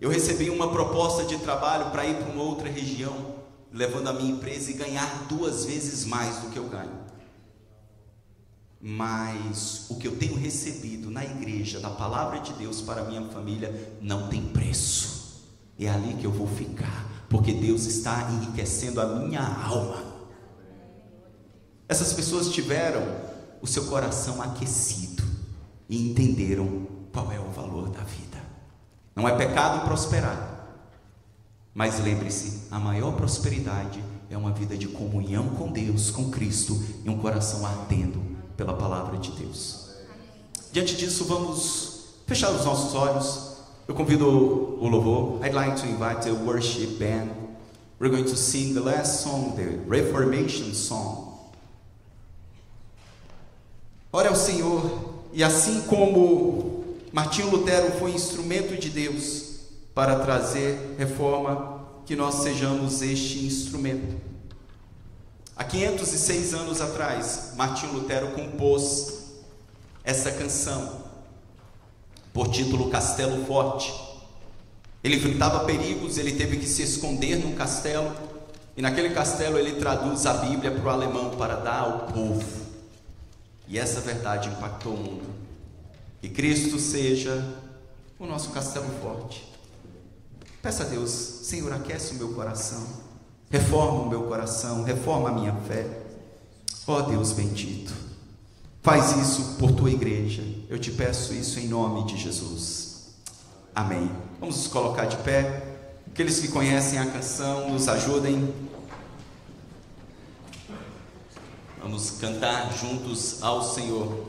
eu 0.00 0.08
recebi 0.08 0.48
uma 0.48 0.72
proposta 0.72 1.24
de 1.24 1.36
trabalho 1.36 1.90
para 1.90 2.06
ir 2.06 2.14
para 2.14 2.32
uma 2.32 2.44
outra 2.44 2.70
região, 2.70 3.34
levando 3.70 4.08
a 4.08 4.14
minha 4.14 4.32
empresa 4.32 4.70
e 4.70 4.74
ganhar 4.74 5.26
duas 5.28 5.66
vezes 5.66 6.06
mais 6.06 6.38
do 6.38 6.48
que 6.48 6.58
eu 6.58 6.64
ganho. 6.64 7.09
Mas 8.80 9.86
o 9.90 9.96
que 9.96 10.08
eu 10.08 10.16
tenho 10.16 10.34
recebido 10.36 11.10
na 11.10 11.22
igreja, 11.22 11.78
da 11.80 11.90
palavra 11.90 12.40
de 12.40 12.54
Deus 12.54 12.80
para 12.80 13.04
minha 13.04 13.22
família, 13.28 13.94
não 14.00 14.28
tem 14.28 14.40
preço. 14.40 15.44
É 15.78 15.88
ali 15.88 16.14
que 16.14 16.24
eu 16.24 16.30
vou 16.30 16.46
ficar, 16.46 17.26
porque 17.28 17.52
Deus 17.52 17.84
está 17.84 18.30
enriquecendo 18.32 19.00
a 19.00 19.06
minha 19.06 19.42
alma. 19.42 20.02
Essas 21.86 22.12
pessoas 22.14 22.48
tiveram 22.48 23.02
o 23.60 23.66
seu 23.66 23.84
coração 23.86 24.40
aquecido 24.40 25.22
e 25.88 26.10
entenderam 26.10 26.86
qual 27.12 27.30
é 27.30 27.38
o 27.38 27.50
valor 27.50 27.90
da 27.90 28.02
vida. 28.02 28.38
Não 29.14 29.28
é 29.28 29.36
pecado 29.36 29.84
prosperar, 29.84 30.84
mas 31.74 32.00
lembre-se: 32.00 32.68
a 32.70 32.78
maior 32.78 33.12
prosperidade 33.12 34.02
é 34.30 34.38
uma 34.38 34.52
vida 34.52 34.76
de 34.76 34.88
comunhão 34.88 35.50
com 35.50 35.70
Deus, 35.70 36.10
com 36.10 36.30
Cristo 36.30 36.82
e 37.04 37.10
um 37.10 37.18
coração 37.18 37.66
ardendo 37.66 38.29
pela 38.60 38.74
palavra 38.74 39.16
de 39.16 39.30
Deus. 39.30 39.86
Diante 40.70 40.94
disso, 40.94 41.24
vamos 41.24 42.04
fechar 42.26 42.50
os 42.50 42.62
nossos 42.62 42.94
olhos. 42.94 43.56
Eu 43.88 43.94
convido 43.94 44.26
o 44.28 44.86
louvor. 44.86 45.42
I'd 45.42 45.54
like 45.54 45.80
to 45.80 45.86
invite 45.86 46.20
the 46.20 46.32
worship 46.32 46.98
band. 46.98 47.30
We're 47.98 48.10
going 48.10 48.24
to 48.24 48.36
sing 48.36 48.74
the 48.74 48.80
last 48.80 49.22
song, 49.22 49.56
the 49.56 49.78
Reformation 49.88 50.74
song. 50.74 51.30
Ore 54.12 54.28
ao 54.28 54.36
Senhor, 54.36 55.22
e 55.32 55.42
assim 55.42 55.80
como 55.82 56.84
Martinho 57.12 57.50
Lutero 57.50 57.92
foi 57.92 58.10
instrumento 58.10 58.78
de 58.78 58.90
Deus 58.90 59.60
para 59.94 60.18
trazer 60.20 60.96
reforma, 60.98 61.80
que 62.04 62.14
nós 62.14 62.42
sejamos 62.42 63.00
este 63.00 63.38
instrumento. 63.46 64.20
Há 65.60 65.64
506 65.64 66.54
anos 66.54 66.80
atrás, 66.80 67.52
Martinho 67.54 67.92
Lutero 67.92 68.30
compôs 68.30 69.42
essa 70.02 70.32
canção 70.32 71.04
por 72.32 72.48
título 72.48 72.88
Castelo 72.88 73.44
Forte. 73.44 73.92
Ele 75.04 75.16
enfrentava 75.16 75.66
perigos, 75.66 76.16
ele 76.16 76.32
teve 76.32 76.56
que 76.56 76.66
se 76.66 76.80
esconder 76.82 77.36
num 77.36 77.54
castelo, 77.54 78.10
e 78.74 78.80
naquele 78.80 79.10
castelo 79.10 79.58
ele 79.58 79.78
traduz 79.78 80.24
a 80.24 80.32
Bíblia 80.32 80.70
para 80.70 80.82
o 80.82 80.88
alemão 80.88 81.36
para 81.36 81.56
dar 81.56 81.80
ao 81.80 82.06
povo. 82.06 82.62
E 83.68 83.78
essa 83.78 84.00
verdade 84.00 84.48
impactou 84.48 84.94
o 84.94 84.96
mundo. 84.96 85.28
Que 86.22 86.30
Cristo 86.30 86.78
seja 86.78 87.46
o 88.18 88.24
nosso 88.24 88.48
castelo 88.52 88.88
forte. 89.02 89.46
Peça 90.62 90.84
a 90.84 90.86
Deus, 90.86 91.10
Senhor, 91.10 91.70
aquece 91.70 92.12
o 92.12 92.14
meu 92.14 92.32
coração, 92.32 93.09
reforma 93.50 94.02
o 94.02 94.08
meu 94.08 94.22
coração, 94.22 94.84
reforma 94.84 95.30
a 95.30 95.32
minha 95.32 95.54
fé. 95.66 95.86
Ó 96.86 96.98
oh, 96.98 97.02
Deus 97.02 97.32
bendito. 97.32 97.92
Faz 98.82 99.16
isso 99.16 99.56
por 99.58 99.72
tua 99.72 99.90
igreja. 99.90 100.42
Eu 100.68 100.78
te 100.78 100.90
peço 100.90 101.34
isso 101.34 101.58
em 101.58 101.66
nome 101.66 102.06
de 102.06 102.16
Jesus. 102.16 103.08
Amém. 103.74 104.10
Vamos 104.38 104.56
nos 104.56 104.66
colocar 104.68 105.04
de 105.04 105.16
pé. 105.18 105.66
Aqueles 106.06 106.40
que 106.40 106.48
conhecem 106.48 106.98
a 106.98 107.06
canção, 107.06 107.70
nos 107.70 107.88
ajudem. 107.88 108.52
Vamos 111.80 112.12
cantar 112.12 112.72
juntos 112.72 113.42
ao 113.42 113.62
Senhor. 113.62 114.26